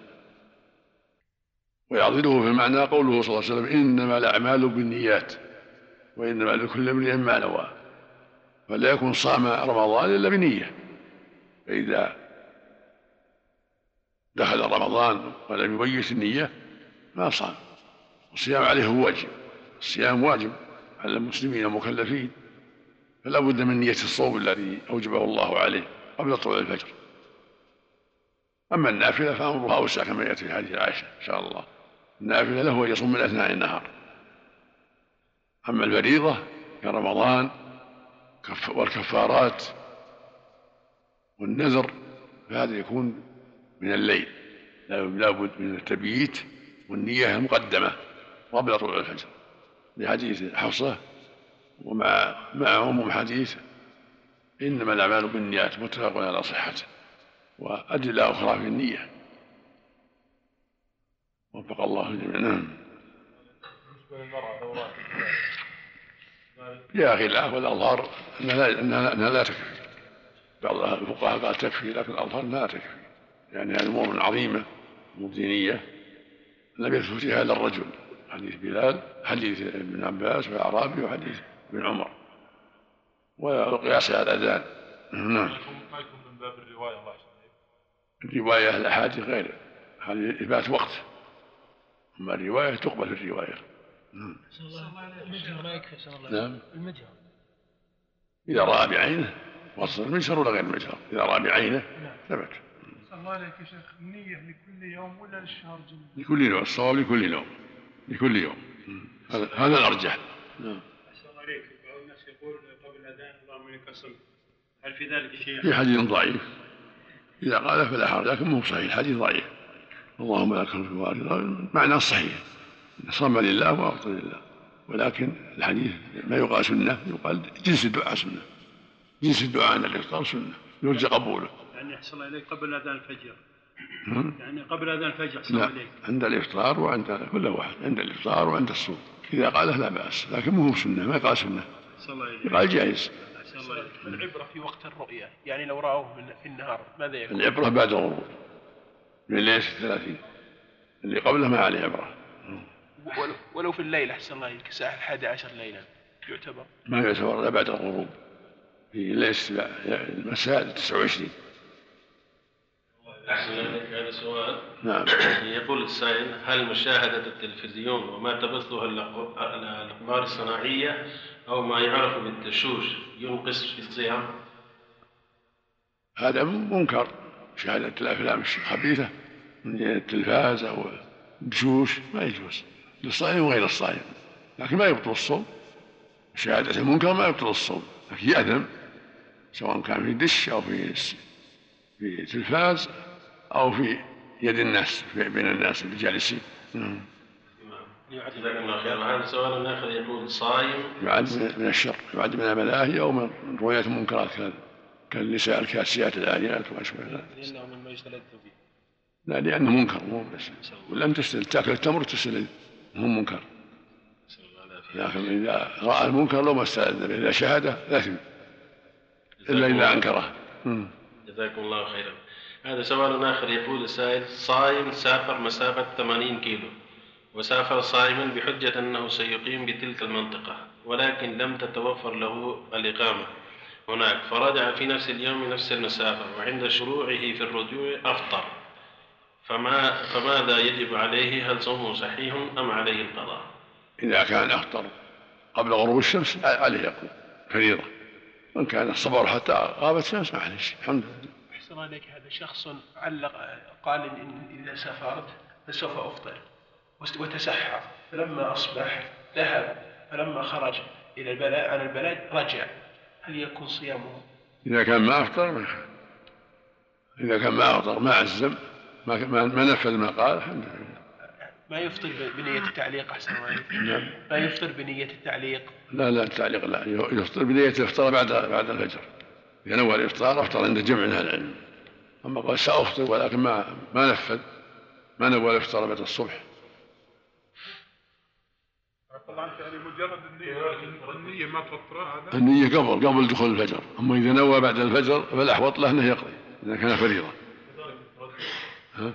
ويعضده 1.89 2.41
في 2.41 2.47
المعنى 2.47 2.79
قوله 2.79 3.21
صلى 3.21 3.39
الله 3.39 3.51
عليه 3.51 3.62
وسلم 3.62 3.65
إنما 3.65 4.17
الأعمال 4.17 4.69
بالنيات 4.69 5.33
وإنما 6.17 6.51
لكل 6.51 6.89
امرئ 6.89 7.15
ما 7.15 7.39
نوى. 7.39 7.67
فلا 8.69 8.91
يكون 8.91 9.13
صام 9.13 9.47
رمضان 9.47 10.15
إلا 10.15 10.29
بنية. 10.29 10.71
فإذا 11.67 12.15
دخل 14.35 14.62
رمضان 14.62 15.31
ولم 15.50 15.75
يبيت 15.75 16.12
النية 16.12 16.50
ما 17.15 17.29
صام. 17.29 17.53
الصيام 18.34 18.63
عليه 18.63 18.88
واجب. 18.88 19.28
الصيام 19.80 20.24
واجب 20.24 20.52
على 21.00 21.13
المسلمين 21.13 21.66
المكلفين. 21.66 22.32
فلا 23.25 23.40
بد 23.40 23.62
من 23.62 23.80
نية 23.80 23.92
الصوم 23.92 24.38
الذي 24.38 24.80
أوجبه 24.90 25.24
الله 25.24 25.60
عليه 25.60 25.88
قبل 26.18 26.38
طلوع 26.38 26.58
الفجر. 26.58 26.88
أما 28.74 28.90
النافلة 28.90 29.34
فأمرها 29.34 29.75
أوسع 29.75 30.04
كما 30.04 30.24
يأتي 30.24 30.46
في 30.46 30.54
حديث 30.54 30.72
عائشة 30.72 31.06
إن 31.20 31.25
شاء 31.25 31.40
الله. 31.40 31.63
النافلة 32.22 32.62
له 32.62 32.86
أن 32.86 32.92
يصوم 32.92 33.12
من 33.12 33.20
أثناء 33.20 33.52
النهار. 33.52 33.90
أما 35.70 35.84
الفريضة 35.86 36.38
كرمضان 36.84 37.50
والكفارات 38.75 39.63
والنذر 41.40 41.92
فهذا 42.50 42.78
يكون 42.78 43.24
من 43.82 43.94
الليل. 43.94 44.28
لا 44.90 45.32
بد 45.32 45.52
من 45.60 45.75
التبييت 45.75 46.44
والنية 46.90 47.36
المقدمة. 47.36 47.92
قبل 48.53 48.79
طلوع 48.79 48.98
الفجر 48.98 49.27
لحديث 49.98 50.53
حفصة 50.55 50.98
ومع 51.86 52.36
مع 52.53 52.69
عموم 52.69 53.12
حديث 53.12 53.55
إنما 54.62 54.93
الأعمال 54.93 55.27
بالنيات 55.27 55.79
متفق 55.79 56.17
على 56.17 56.43
صحته 56.43 56.83
وأدلة 57.60 58.31
أخرى 58.31 58.60
في 58.60 58.67
النية. 58.67 59.10
وفق 61.53 61.81
الله 61.81 62.10
الجميع. 62.10 62.39
نعم. 62.39 62.67
بالنسبة 64.12 64.17
للمرأة 64.17 64.60
دورات 64.60 64.91
يا 66.95 67.13
أخي 67.13 67.27
لا 67.27 67.45
والأظهر 67.45 68.10
أنها 68.41 68.67
لا, 68.67 68.81
أنها 69.13 69.29
لا 69.29 69.43
تكفي. 69.43 69.83
بعض 70.63 70.75
الفقهاء 70.75 71.39
قال 71.39 71.55
تكفي 71.55 71.93
لكن 71.93 72.12
الأظهر 72.12 72.43
لا 72.43 72.67
تكفي. 72.67 73.03
يعني 73.51 73.74
هذه 73.74 73.86
أمور 73.86 74.22
عظيمة 74.22 74.63
أمور 75.17 75.29
دينية. 75.29 75.83
لم 76.79 76.93
يثبت 76.93 77.19
فيها 77.19 77.41
إلا 77.41 77.53
الرجل. 77.53 77.86
حديث 78.34 78.56
بلال 78.56 79.00
حديث 79.24 79.62
ابن 79.62 80.04
عباس 80.04 80.48
والأعرابي 80.48 81.04
وحديث 81.04 81.40
ابن 81.70 81.86
عمر. 81.86 82.12
والقياس 83.38 84.12
على 84.12 84.22
الأذان 84.22 84.63
نعم. 85.13 85.50
ما 85.92 86.00
يكون 86.00 86.20
من 86.32 86.38
باب 86.38 86.54
الرواية 86.60 87.00
الله 87.00 87.13
الرواية 88.25 88.78
الأحاديث 88.78 89.24
غير. 89.24 89.54
هذه 90.06 90.30
إثبات 90.30 90.70
وقت. 90.70 91.02
أما 92.20 92.34
الرواية 92.34 92.75
تقبل 92.75 93.16
في 93.16 93.24
الرواية. 93.24 93.56
نعم. 94.13 94.36
المجهر 95.22 95.75
يكفي 95.75 96.08
الله 96.08 96.32
نعم. 96.32 96.60
المجهر 96.75 97.10
إذا 98.50 98.63
رأى 98.63 98.88
بعينه 98.88 99.34
وصل 99.78 100.04
المجهر 100.04 100.40
ولا 100.40 100.50
غير 100.50 100.63
المجهر 100.63 100.98
إذا 101.12 101.22
رأى 101.22 101.44
بعينه. 101.44 101.84
ثبت. 102.30 102.50
الله 103.13 103.32
عليك 103.32 103.54
يا 103.60 103.66
شيخ. 103.66 103.94
النية 104.00 104.38
لكل 104.38 104.84
يوم 104.84 105.20
ولا 105.20 105.40
للشهر 105.40 105.80
جميع؟ 105.90 106.08
لكل 106.18 106.42
يوم. 106.42 106.62
الصواب 106.62 106.96
لكل 106.96 107.34
يوم. 107.34 107.46
لكل 108.07 108.36
يوم. 108.36 108.57
هذا 109.29 109.50
هذا 109.55 109.77
الأرجح. 109.77 110.17
نعم. 110.60 110.69
الله 110.69 111.41
عليك 111.41 111.63
بعض 111.86 112.01
الناس 112.01 112.17
يقول 112.27 112.55
قبل 112.86 113.05
اللهم 113.43 113.79
الصمت 113.89 114.15
هل 114.83 114.93
في 114.93 115.07
ذلك 115.07 115.36
شيء؟ 115.36 115.62
في 115.62 115.74
حديث 115.74 116.00
ضعيف. 116.00 116.41
إذا 117.43 117.57
قال 117.57 117.89
فلا 117.89 118.07
حرج 118.07 118.27
لكن 118.27 118.45
مو 118.45 118.62
صحيح. 118.62 118.83
الحديث 118.83 119.17
ضعيف. 119.17 119.43
اللهم 120.19 120.55
لك 120.55 120.75
الوارد 120.75 121.69
معناه 121.74 121.98
صحيح. 121.98 122.43
صم 123.10 123.39
لله 123.39 123.81
وأفطر 123.81 124.10
لله. 124.10 124.41
ولكن 124.88 125.33
الحديث 125.57 125.91
ما 126.27 126.38
يقال 126.38 126.65
سنة 126.65 126.98
يقال 127.07 127.41
جنس 127.63 127.86
الدعاء 127.86 128.15
سنة. 128.15 128.41
جنس 129.24 129.43
الدعاء 129.43 129.72
عند 129.72 129.86
الإفطار 129.86 130.24
سنة. 130.24 130.53
يرجى 130.83 131.07
قبوله. 131.07 131.50
يعني 131.75 132.00
الله 132.13 132.27
إليك 132.27 132.48
قبل 132.48 132.74
أذان 132.74 132.95
الفجر؟ 132.95 133.36
يعني 134.39 134.62
قبل 134.62 134.89
أذان 134.89 135.03
الفجر 135.03 135.42
لا 135.58 135.65
إليك 135.68 135.88
عند 136.08 136.24
الإفطار 136.24 136.80
وعند 136.80 137.27
كل 137.32 137.48
واحد 137.48 137.74
عند 137.84 138.00
الإفطار 138.00 138.50
وعند 138.50 138.70
الصوم. 138.70 138.98
إذا 139.34 139.50
قاله 139.50 139.77
لا 139.77 139.89
بأس 139.89 140.32
لكن 140.32 140.51
مو 140.51 140.68
هو 140.70 140.75
سنة 140.75 141.08
ما 141.08 141.15
يقال 141.15 141.38
سنة. 141.38 141.63
يقال 142.46 142.70
جائز. 142.70 143.12
العبرة 144.08 144.44
في 144.53 144.60
وقت 144.60 144.86
الرؤية 144.86 145.30
يعني 145.46 145.65
لو 145.65 145.80
رأوه 145.80 146.18
من- 146.18 146.34
في 146.44 146.46
النهار 146.50 146.80
ماذا 147.00 147.18
يكون؟ 147.18 147.42
العبرة 147.42 147.70
بعد 147.70 147.88
الغروب 147.88 148.24
من 149.30 149.38
ليلة 149.39 149.58
الثلاثين. 149.58 150.18
اللي 151.03 151.20
قبله 151.20 151.48
ما 151.48 151.58
عليه 151.60 151.80
عبرة. 151.80 152.13
ولو, 153.18 153.34
ولو 153.53 153.72
في 153.72 153.80
الليل 153.80 154.12
أحسن 154.12 154.36
الله 154.36 154.48
إليك 154.48 154.68
الساعة 154.68 154.94
الحادية 154.96 155.27
عشر 155.27 155.48
ليلا 155.58 155.82
يعتبر. 156.30 156.65
ما 156.88 157.01
يعتبر 157.03 157.39
إلا 157.39 157.50
بعد 157.50 157.70
الغروب. 157.70 158.08
في 158.92 159.13
ليلة 159.13 159.36
المساء 159.86 160.70
29 160.70 161.30
أحسن 163.30 163.53
هذا 163.94 164.12
سؤال 164.12 164.60
نعم. 164.84 165.06
يقول 165.58 165.84
السائل 165.84 166.36
هل 166.46 166.65
مشاهدة 166.65 167.27
التلفزيون 167.27 168.03
وما 168.10 168.39
تبثه 168.39 168.80
الأق- 168.80 169.42
الأقمار 169.42 170.24
الصناعية 170.24 171.08
أو 171.48 171.62
ما 171.62 171.80
يعرف 171.80 172.24
بالتشوش 172.24 172.86
ينقص 173.20 173.72
في 173.74 173.80
الصيام؟ 173.80 174.24
هذا 176.18 176.44
منكر. 176.44 177.08
مشاهدة 177.58 177.94
الأفلام 178.01 178.39
الخبيثة 178.42 179.10
من 179.65 179.82
التلفاز 179.92 180.63
أو 180.63 180.86
الدشوش 181.42 182.00
ما 182.13 182.24
يجوز. 182.24 182.63
للصائم 183.03 183.44
وغير 183.44 183.65
الصائم. 183.65 184.01
لكن 184.60 184.77
ما 184.77 184.86
يبطل 184.86 185.12
الصوم. 185.12 185.46
مشاهدة 186.36 186.72
المنكر 186.82 187.13
ما 187.13 187.27
يبطل 187.27 187.48
الصوم. 187.50 187.84
لكن 188.12 188.30
يأثم 188.30 188.62
سواء 189.53 189.82
كان 189.82 190.03
في 190.06 190.13
دش 190.13 190.50
أو 190.50 190.62
في 190.62 190.94
في 192.00 192.25
تلفاز 192.25 192.89
أو 193.55 193.72
في 193.72 194.00
يد 194.41 194.60
الناس 194.60 195.03
في 195.13 195.29
بين 195.29 195.48
الناس 195.48 195.83
اللي 195.83 195.95
جالسين 195.95 196.39
نعم. 196.74 197.01
جزاكم 198.12 198.57
الله 198.57 198.83
خير 198.83 198.98
وهذا 198.98 199.25
سؤال 199.25 199.67
آخر 199.67 199.91
يقول 199.91 200.29
صائم 200.29 200.83
يعد 201.03 201.27
من 201.57 201.67
الشر. 201.67 201.95
يعد 202.13 202.36
من 202.36 202.41
الملاهي 202.41 203.00
أو 203.00 203.12
من 203.12 203.29
رؤية 203.62 203.79
المنكرات 203.79 204.29
كالنساء 205.12 205.60
الكاسيات 205.62 206.17
العاريات 206.17 206.72
وما 206.72 206.81
أشبه 206.81 207.03
ذلك. 207.03 207.25
لأنه 207.38 207.75
مما 207.75 207.89
يستلذ 207.89 208.12
به 208.13 208.51
لا 209.25 209.39
لأنه 209.39 209.72
منكر 209.72 210.03
مو 210.03 210.25
بس. 210.36 210.51
ولم 210.89 211.13
تستل 211.13 211.45
تأكل 211.45 211.72
التمر 211.72 212.03
تستلذ 212.03 212.45
مو 212.95 213.07
منكر. 213.07 213.39
لكن 214.95 215.19
إذا 215.19 215.72
رأى 215.81 216.07
المنكر 216.07 216.41
لو 216.41 216.53
ما 216.53 216.63
استلذ 216.63 217.07
به 217.07 217.17
إذا 217.17 217.31
شاهده 217.31 217.77
لازم 217.89 218.15
إلا 219.50 219.67
إذا 219.67 219.93
أنكره. 219.93 220.33
مم. 220.65 220.88
جزاكم 221.27 221.62
الله 221.62 221.86
خيرا. 221.86 222.13
هذا 222.63 222.82
سؤال 222.82 223.25
آخر 223.25 223.50
يقول 223.50 223.84
السائل 223.84 224.27
صائم 224.27 224.91
سافر 224.91 225.38
مسافة 225.38 225.86
80 225.98 226.41
كيلو 226.41 226.67
وسافر 227.34 227.82
صائما 227.82 228.25
بحجة 228.25 228.79
أنه 228.79 229.08
سيقيم 229.08 229.65
بتلك 229.65 230.01
المنطقة 230.01 230.58
ولكن 230.86 231.38
لم 231.38 231.58
تتوفر 231.58 232.13
له 232.13 232.63
الإقامة 232.74 233.25
هناك 233.89 234.22
فرجع 234.29 234.72
في 234.72 234.86
نفس 234.86 235.10
اليوم 235.10 235.50
نفس 235.50 235.72
المسافة 235.72 236.25
وعند 236.38 236.67
شروعه 236.67 237.08
في 237.17 237.41
الرجوع 237.43 237.98
أفطر 238.05 238.43
فما 239.43 240.04
فماذا 240.04 240.58
يجب 240.58 240.95
عليه؟ 240.95 241.52
هل 241.52 241.62
صومه 241.63 241.93
صحيح 241.93 242.34
أم 242.58 242.71
عليه 242.71 243.02
القضاء؟ 243.02 243.41
إذا 244.04 244.23
كان 244.23 244.52
أفطر 244.52 244.86
قبل 245.54 245.73
غروب 245.73 245.97
الشمس 245.97 246.38
عليه 246.43 246.80
يقوم 246.80 247.10
فريضة 247.49 247.84
وإن 248.56 248.65
كان 248.65 248.89
الصبر 248.89 249.28
حتى 249.28 249.73
غابت 249.80 250.04
الشمس 250.04 250.34
معلش 250.34 250.76
الحمد 250.82 251.04
لله. 251.04 251.42
إليك 251.79 252.03
هذا 252.09 252.29
شخص 252.29 252.67
علق 252.95 253.31
قال 253.83 254.01
إن 254.01 254.63
إذا 254.63 254.75
سافرت 254.75 255.27
فسوف 255.67 255.97
أفطر 255.97 256.38
وتسحر. 257.19 257.81
فلما 258.12 258.51
أصبح 258.51 259.09
ذهب 259.36 259.75
فلما 260.12 260.41
خرج 260.41 260.81
إلى 261.17 261.31
البلد 261.31 261.53
عن 261.53 261.81
البلد 261.81 262.17
رجع. 262.31 262.65
هل 263.21 263.39
يكون 263.39 263.67
صيامه؟ 263.67 264.21
إذا 264.67 264.83
كان 264.83 265.01
ما 265.01 265.21
أفطر 265.21 265.51
ما. 265.51 265.65
إذا 267.19 267.38
كان 267.38 267.53
ما 267.53 267.79
أفطر 267.79 267.99
ما 267.99 268.13
عزم 268.13 268.55
ما 269.07 269.17
ما 269.45 269.63
نفذ 269.63 269.91
ما 269.91 270.07
قال 270.07 270.38
الحمد 270.38 270.63
لله. 270.65 270.93
ما 271.69 271.79
يفطر 271.79 272.09
بنية 272.38 272.59
التعليق 272.59 273.12
أحسن 273.12 273.33
نعم. 273.71 274.09
ما 274.31 274.38
يفطر 274.38 274.71
بنية 274.71 275.05
التعليق؟ 275.05 275.62
لا 275.91 276.12
لا 276.12 276.23
التعليق 276.23 276.65
لا. 276.65 276.83
يفطر 277.12 277.43
بداية 277.43 277.69
الإفطار 277.69 278.12
بعد 278.12 278.31
بعد 278.31 278.69
الفجر. 278.69 278.99
إذا 279.67 279.76
نوى 279.76 279.95
الإفطار 279.95 280.41
أفطر 280.41 280.63
عند 280.63 280.80
جمع 280.80 280.99
من 280.99 281.12
أهل 281.12 281.26
العلم. 281.26 281.56
أما 282.26 282.41
قال 282.41 282.60
سأفطر 282.60 283.12
ولكن 283.12 283.38
ما 283.38 283.76
ما 283.93 284.12
نفذ 284.12 284.39
ما 285.19 285.30
نوى 285.30 285.52
الإفطار 285.52 285.86
بعد 285.86 285.99
الصبح. 285.99 286.43
طبعا 289.28 289.60
يعني 289.60 289.78
مجرد 289.78 290.19
النية 291.15 291.45
ما 291.45 291.60
هذا 291.60 292.38
النية 292.38 292.78
قبل 292.78 293.08
قبل 293.08 293.28
دخول 293.28 293.52
الفجر. 293.52 293.80
أما 293.99 294.15
إذا 294.15 294.34
نوى 294.34 294.62
بعد 294.62 294.80
الفجر 294.80 295.21
فالأحوط 295.21 295.80
له 295.80 295.89
أنه 295.89 296.06
يقضي 296.06 296.34
إذا 296.65 296.76
كان 296.76 296.95
فريضة. 296.95 297.28
ها؟ 298.95 299.13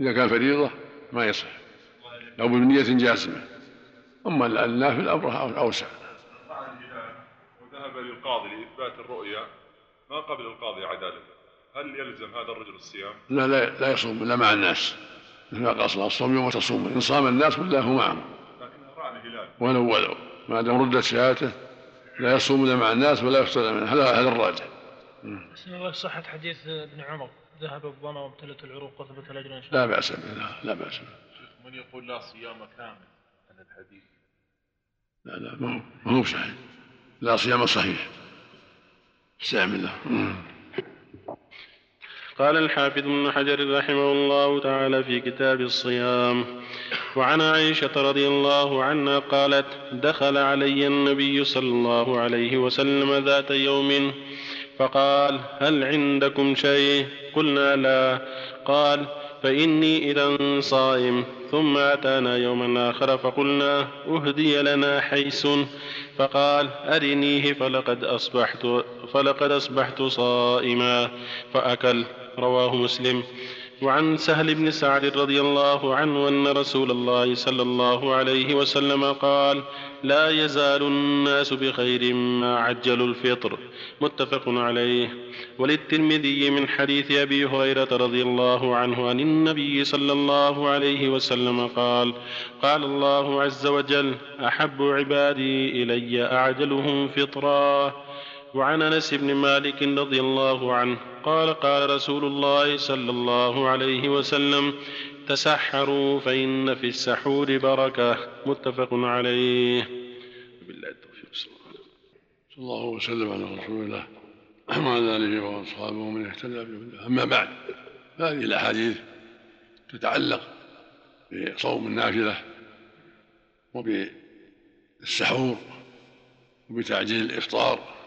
إذا 0.00 0.12
كان 0.12 0.28
فريضة 0.28 0.70
ما 1.12 1.26
يصح. 1.26 1.48
لو 2.38 2.48
بنية 2.48 2.82
جازمة. 2.82 3.44
أما 4.26 4.64
النافل 4.64 5.08
أمره 5.08 5.58
أوسع 5.58 5.86
وذهب 8.20 8.44
للقاضي 8.44 8.48
لإثبات 8.48 8.98
الرؤيا 8.98 9.46
ما 10.10 10.20
قبل 10.20 10.46
القاضي 10.46 10.84
عدالته 10.84 11.40
هل 11.76 12.00
يلزم 12.00 12.34
هذا 12.34 12.52
الرجل 12.52 12.74
الصيام؟ 12.74 13.14
لا 13.30 13.46
لا 13.46 13.70
لا 13.80 13.92
يصوم 13.92 14.22
إلا 14.22 14.36
مع 14.36 14.52
الناس. 14.52 14.96
مثل 15.52 15.62
ما 15.62 15.72
قال 15.72 15.90
صلى 15.90 16.26
الله 16.26 16.40
يوم 16.40 16.50
تصوم 16.50 16.86
إن 16.94 17.00
صام 17.00 17.26
الناس 17.26 17.58
هو 17.58 17.64
معهم. 17.64 18.22
لكنه 18.60 18.94
رأى 18.96 19.16
الهلال 19.16 19.48
ولو 19.60 19.94
ولو. 19.94 20.14
ما 20.48 20.62
دام 20.62 20.82
ردت 20.82 21.04
شهادته 21.04 21.52
لا 22.18 22.34
يصوم 22.34 22.64
إلا 22.64 22.76
مع 22.76 22.92
الناس 22.92 23.22
ولا 23.22 23.38
يفطر 23.38 23.60
إلا 23.60 23.72
منه. 23.72 23.92
هذا 23.92 24.20
هذا 24.20 24.28
الراجح. 24.28 24.64
بسم 25.54 25.74
الله 25.74 25.92
صحة 25.92 26.22
حديث 26.22 26.66
ابن 26.66 27.00
عمر 27.00 27.30
ذهب 27.60 27.86
الظما 27.86 28.20
وابتلت 28.20 28.64
العروق 28.64 29.00
وثبت 29.00 29.30
الأجر 29.30 29.56
إن 29.56 29.62
شاء 29.62 29.74
لا 29.74 29.84
الله. 29.84 29.96
بأس 29.96 30.12
به 30.12 30.34
لا, 30.34 30.48
لا 30.64 30.74
بأس 30.74 30.98
به. 30.98 31.06
من 31.64 31.74
يقول 31.74 32.08
لا 32.08 32.20
صيام 32.20 32.58
كامل؟ 32.76 33.06
عن 33.50 33.56
الحديث؟ 33.60 34.02
لا 35.24 35.32
لا 35.32 35.56
ما 35.60 35.74
هو 35.76 35.80
ما 36.04 36.18
هو 36.18 36.24
صحيح. 36.24 36.54
لا 37.20 37.36
صيام 37.36 37.66
صحيح. 37.66 38.08
استعن 39.42 39.70
بالله 39.72 39.92
مم. 40.06 40.34
قال 42.38 42.56
الحافظ 42.56 42.98
ابن 42.98 43.32
حجر 43.32 43.78
رحمه 43.78 44.12
الله 44.12 44.60
تعالى 44.60 45.04
في 45.04 45.20
كتاب 45.20 45.60
الصيام 45.60 46.44
وعن 47.16 47.40
عائشة 47.40 47.90
رضي 47.96 48.28
الله 48.28 48.84
عنها 48.84 49.18
قالت 49.18 49.66
دخل 49.92 50.36
علي 50.36 50.86
النبي 50.86 51.44
صلى 51.44 51.68
الله 51.68 52.20
عليه 52.20 52.56
وسلم 52.56 53.24
ذات 53.24 53.50
يوم 53.50 54.12
فقال 54.78 55.40
هل 55.58 55.84
عندكم 55.84 56.54
شيء؟ 56.54 57.06
قلنا 57.34 57.76
لا. 57.76 58.26
قال 58.64 59.06
فإني 59.42 60.10
إذا 60.10 60.60
صائم 60.60 61.24
ثم 61.50 61.76
أتانا 61.76 62.36
يوما 62.36 62.90
آخر 62.90 63.18
فقلنا 63.18 63.88
أهدي 64.08 64.62
لنا 64.62 65.00
حيس 65.00 65.48
فقال 66.18 66.68
أرنيه 66.84 67.52
فلقد 67.52 68.04
أصبحت 68.04 68.66
فلقد 69.12 69.50
أصبحت 69.50 70.02
صائما. 70.02 71.10
فأكل 71.54 72.04
رواه 72.38 72.74
مسلم. 72.76 73.22
وعن 73.82 74.16
سهل 74.16 74.54
بن 74.54 74.70
سعد 74.70 75.04
رضي 75.04 75.40
الله 75.40 75.94
عنه 75.94 76.28
أن 76.28 76.48
رسول 76.48 76.90
الله 76.90 77.34
صلى 77.34 77.62
الله 77.62 78.14
عليه 78.14 78.54
وسلم 78.54 79.12
قال 79.12 79.62
لا 80.02 80.28
يزال 80.28 80.82
الناس 80.82 81.52
بخير 81.52 82.14
ما 82.14 82.58
عجلوا 82.58 83.06
الفطر. 83.06 83.58
متفق 84.00 84.42
عليه. 84.46 85.08
وللترمذي 85.58 86.50
من 86.50 86.68
حديث 86.68 87.12
أبي 87.12 87.44
هريرة 87.44 87.88
رضي 87.92 88.22
الله 88.22 88.76
عنه 88.76 89.08
عن 89.08 89.20
النبي 89.20 89.84
صلى 89.84 90.12
الله 90.12 90.68
عليه 90.68 91.08
وسلم 91.08 91.66
قال 91.66 92.14
قال 92.62 92.84
الله 92.84 93.42
عز 93.42 93.66
وجل 93.66 94.14
أحب 94.40 94.82
عبادي 94.82 95.82
إلي 95.82 96.24
أعجلهم 96.24 97.08
فطرا. 97.08 97.94
وعن 98.54 98.82
أنس 98.82 99.14
بن 99.14 99.34
مالك 99.34 99.82
رضي 99.82 100.20
الله 100.20 100.74
عنه 100.74 100.96
قال 101.24 101.54
قال 101.54 101.90
رسول 101.90 102.24
الله 102.24 102.76
صلى 102.76 103.10
الله 103.10 103.68
عليه 103.68 104.08
وسلم 104.08 104.74
تسحروا 105.28 106.20
فإن 106.20 106.74
في 106.74 106.86
السحور 106.86 107.58
بركة. 107.58 108.28
متفق 108.46 108.88
عليه. 108.92 109.88
بالله 110.68 110.88
التوفيق. 110.88 111.32
صلى 111.32 111.52
الله 112.58 112.84
وسلم. 112.84 113.32
على 113.32 113.44
رسول 113.44 113.84
الله 113.84 114.06
وعلى 114.68 115.16
آله 115.16 115.40
وأصحابه 115.42 115.96
ومن 115.96 116.26
اهتدى 116.26 116.64
بهداه. 116.64 117.06
أما 117.06 117.24
بعد 117.24 117.48
هذه 118.18 118.44
الأحاديث 118.44 118.98
تتعلق 119.92 120.40
بصوم 121.32 121.86
النافلة 121.86 122.44
وبالسحور 123.74 125.56
وبتعجيل 126.70 127.22
الإفطار 127.22 127.99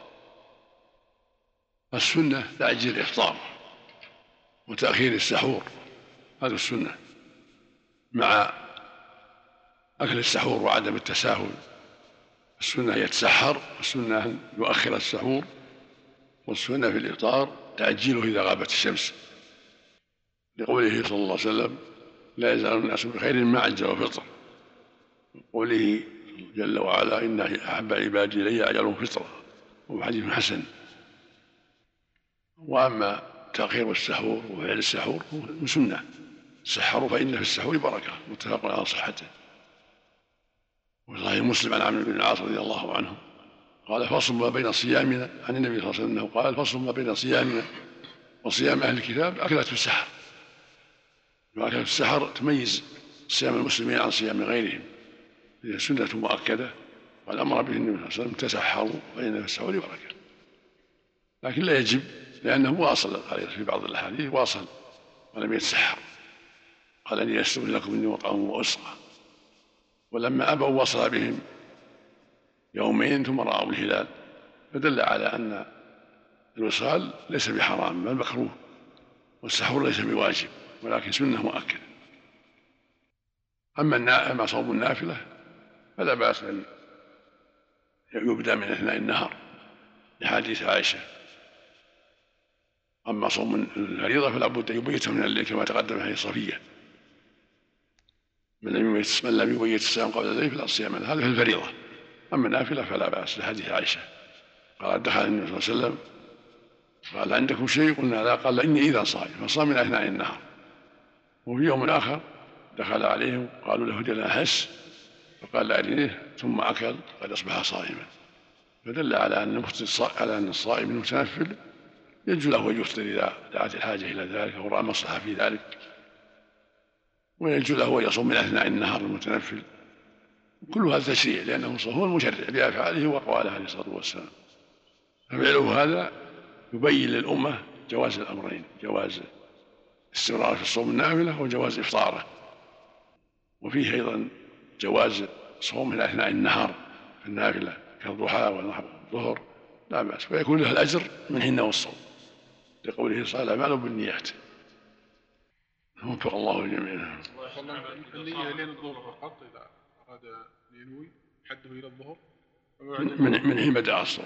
السنة 1.94 2.48
تعجيل 2.60 2.96
الافطار 2.96 3.36
وتأخير 4.68 5.14
السحور 5.14 5.64
هذا 6.42 6.56
السنة 6.56 6.96
مع 8.12 8.54
أكل 10.02 10.18
السحور 10.18 10.62
وعدم 10.62 10.96
التساهل. 10.96 11.50
السنة 12.62 12.96
يتسحر 12.96 13.62
والسنة 13.78 14.26
أن 14.26 14.40
يؤخر 14.58 14.96
السحور 14.96 15.44
والسنة 16.48 16.92
في 16.92 16.98
الإفطار 16.98 17.58
تعجيله 17.78 18.24
إذا 18.24 18.42
غابت 18.42 18.68
الشمس. 18.68 19.14
لقوله 20.58 21.04
صلى 21.04 21.18
الله 21.18 21.32
عليه 21.32 21.34
وسلم 21.34 21.78
لا 22.38 22.54
يزال 22.54 22.74
الناس 22.74 23.06
بخير 23.06 23.34
ما 23.34 23.60
عجلوا 23.60 23.96
فطر 23.96 24.24
وقوله 25.36 26.04
جل 26.56 26.80
وعلا 26.80 27.20
إن 27.26 27.40
أحب 27.42 27.94
عبادي 27.94 28.42
إلي 28.42 28.64
أجلهم 28.64 28.94
فطرة 28.94 29.26
وهو 29.90 30.04
حديث 30.04 30.26
حسن. 30.26 30.64
وأما 32.68 33.22
تأخير 33.54 33.92
السحور 33.92 34.44
وفعل 34.52 34.78
السحور 34.78 35.24
هو 35.34 35.66
سنة. 35.66 36.04
سحروا 36.64 37.10
فإن 37.10 37.36
في 37.36 37.42
السحور 37.42 37.78
بركة 37.78 38.12
متفق 38.32 38.66
على 38.66 38.86
صحته. 38.86 39.26
وفي 41.08 41.24
صحيح 41.24 41.44
مسلم 41.44 41.74
عن 41.74 41.82
عمرو 41.82 42.04
بن 42.04 42.12
العاص 42.12 42.42
رضي 42.42 42.58
الله 42.58 42.98
عنه 42.98 43.18
قال 43.88 44.08
فصل 44.08 44.34
ما 44.34 44.50
بين 44.50 44.72
صيامنا 44.72 45.30
عن 45.44 45.56
النبي 45.56 45.80
صلى 45.80 45.90
الله 45.90 45.96
عليه 45.96 46.04
وسلم 46.04 46.18
انه 46.18 46.28
قال 46.34 46.56
فصل 46.56 46.80
ما 46.80 46.92
بين 46.92 47.16
صيامنا 47.16 47.64
وصيام 48.44 48.84
أهل 48.84 48.98
الكتاب 48.98 49.40
اكلة 49.40 49.62
في 49.62 49.74
السحر. 49.74 50.08
واكلة 51.58 51.84
في 51.84 51.90
السحر 51.90 52.28
تميز 52.28 52.84
صيام 53.28 53.56
المسلمين 53.56 54.00
عن 54.00 54.12
صيام 54.12 54.44
غيرهم. 54.44 54.82
هي 55.64 55.80
سنة 55.80 56.10
مؤكدة. 56.14 56.70
قد 57.28 57.38
أمر 57.38 57.62
به 57.62 57.72
النبي 57.72 57.92
صلى 57.92 57.96
الله 57.96 58.06
عليه 58.06 58.14
وسلم 58.14 58.32
تسحروا 58.32 59.00
فإن 59.16 59.40
في 59.40 59.46
السحور 59.46 59.72
بركة. 59.72 60.16
لكن 61.44 61.62
لا 61.62 61.78
يجب 61.78 62.02
لأنه 62.44 62.82
واصل 62.82 63.22
في 63.50 63.64
بعض 63.64 63.84
الأحاديث 63.84 64.34
واصل 64.34 64.66
ولم 65.34 65.54
يتسحر. 65.54 65.98
قال 67.06 67.20
إني 67.20 67.42
أستغفر 67.42 67.68
لكم 67.68 67.94
إني 67.94 68.06
وطعام 68.06 68.50
وأسقى 68.50 68.94
ولما 70.12 70.52
أبوا 70.52 70.82
وصل 70.82 71.10
بهم 71.10 71.40
يومين 72.74 73.24
ثم 73.24 73.40
رأوا 73.40 73.70
الهلال. 73.70 74.08
فدل 74.74 75.02
على 75.02 75.26
أن 75.26 75.66
الوصال 76.58 77.14
ليس 77.30 77.50
بحرام 77.50 78.04
بل 78.04 78.16
مكروه 78.16 78.56
والسحور 79.42 79.84
ليس 79.86 80.00
بواجب 80.00 80.50
ولكن 80.84 81.12
سنة 81.12 81.44
مؤكدة. 81.44 81.80
أما 83.80 84.32
أما 84.32 84.46
صوم 84.46 84.72
النافلة 84.72 85.18
فلا 85.98 86.14
بأس 86.14 86.44
أن 86.44 86.64
يبدأ 88.14 88.56
من 88.56 88.64
أثناء 88.64 88.96
النهار. 88.96 89.38
لحديث 90.22 90.64
عائشة 90.64 91.00
أما 93.08 93.30
صوم 93.30 93.68
الفريضة 93.78 94.32
فلا 94.32 94.48
بد 94.48 94.72
أن 94.72 94.78
يبيته 94.78 95.12
من 95.12 95.24
الليل 95.24 95.46
كما 95.46 95.64
تقدم 95.64 96.00
في 96.00 96.16
صفية. 96.16 96.62
من 98.62 98.74
لم 98.74 98.92
يبيت 98.92 99.26
من 99.26 99.38
لم 99.38 99.56
يبيت 99.56 99.82
الصيام 99.82 100.12
قبل 100.12 100.26
الليل 100.26 100.52
فلا 100.52 100.66
صيام 100.66 100.96
هذا 100.96 101.22
في 101.22 101.28
الفريضة. 101.28 101.68
أما 102.34 102.48
النافلة 102.48 102.84
فلا 102.84 103.10
بأس. 103.10 103.40
لحديث 103.40 103.70
عائشة. 103.70 104.00
قال 104.80 105.04
دخل 105.04 105.26
النبي 105.26 105.62
صلى 105.62 105.76
الله 105.76 105.86
عليه 105.86 105.96
وسلم 105.96 105.98
قال 107.14 107.34
عندكم 107.34 107.68
شيء؟ 107.68 107.94
قلنا 107.94 108.24
لا. 108.24 108.36
قال 108.36 108.60
إني 108.60 108.80
إذا 108.80 109.04
صائم. 109.04 109.48
فصام 109.48 109.70
من 109.70 109.78
أثناء 109.78 110.08
النهار. 110.08 110.40
وفي 111.46 111.64
يوم 111.64 111.90
آخر 111.90 112.22
دخل 112.78 113.04
عليهم 113.04 113.50
قالوا 113.66 113.88
له 113.88 114.02
جل 114.02 114.30
حس 114.30 114.70
فقال 115.42 115.68
لأرنيه 115.68 116.22
ثم 116.38 116.62
أكل. 116.62 116.96
قد 117.22 117.32
أصبح 117.32 117.62
صائما. 117.62 118.06
فدل 118.86 119.16
على 119.16 119.44
أن 119.44 119.64
على 120.18 120.38
أن 120.38 120.48
الصائم 120.48 120.90
المتنفل 120.90 121.56
يجوز 122.28 122.48
له 122.48 122.70
أن 122.70 122.82
يفطر 122.82 123.02
إذا 123.02 123.34
دعت 123.54 123.76
الحاجة 123.76 124.06
إلى 124.06 124.24
ذلك 124.24 124.56
أو 124.56 124.68
رأى 124.68 124.84
مصلحة 124.84 125.20
في 125.20 125.34
ذلك. 125.34 125.78
ويجوز 127.40 127.78
له 127.78 128.00
أن 128.00 128.06
يصوم 128.06 128.28
من 128.28 128.36
أثناء 128.36 128.68
النهار 128.68 129.02
المتنفل. 129.02 129.62
كل 130.74 130.88
هذا 130.88 131.14
تشريع 131.14 131.44
لأنه 131.44 131.78
هو 131.88 132.06
المشرع 132.06 132.50
بأفعاله 132.50 133.08
وأقواله 133.08 133.52
عليه 133.52 133.66
الصلاة 133.66 133.90
والسلام. 133.90 134.30
ففعله 135.30 135.84
هذا 135.84 136.12
يبين 136.74 137.10
للأمة 137.10 137.60
جواز 137.90 138.20
الأمرين 138.20 138.64
جواز 138.84 139.22
استمرار 140.16 140.56
في 140.56 140.62
الصوم 140.62 140.90
النافلة 140.90 141.42
وجواز 141.42 141.80
إفطاره. 141.80 142.26
وفيه 143.62 143.94
أيضا 143.94 144.28
جواز 144.80 145.24
صوم 145.60 145.90
من 145.90 146.02
أثناء 146.02 146.30
النهار 146.30 146.76
في 147.22 147.30
النافلة 147.30 147.78
كالضحى 148.04 148.44
والظهر 148.44 149.42
لا 149.90 150.02
بأس. 150.02 150.32
ويكون 150.32 150.62
له 150.62 150.72
الأجر 150.72 151.02
منهن 151.30 151.60
والصوم. 151.60 152.03
لقوله 152.84 153.26
صلى 153.26 153.42
الله 153.42 153.54
عليه 153.54 153.64
وسلم 153.64 153.84
بالنيات 153.84 154.30
وفق 156.04 156.34
الله 156.34 156.60
الجميع 156.60 157.18
النية 158.14 158.50
لين 158.50 158.70
الظهر 158.70 159.12
فقط 159.12 159.44
إذا 159.52 159.68
أراد 160.10 160.46
ينوي 160.74 161.12
حده 161.46 161.70
إلى 161.72 161.88
الظهر 161.88 162.18
من 162.80 163.48
من 163.48 163.58
حين 163.58 163.74
بدأ 163.74 164.02
الصوم 164.02 164.26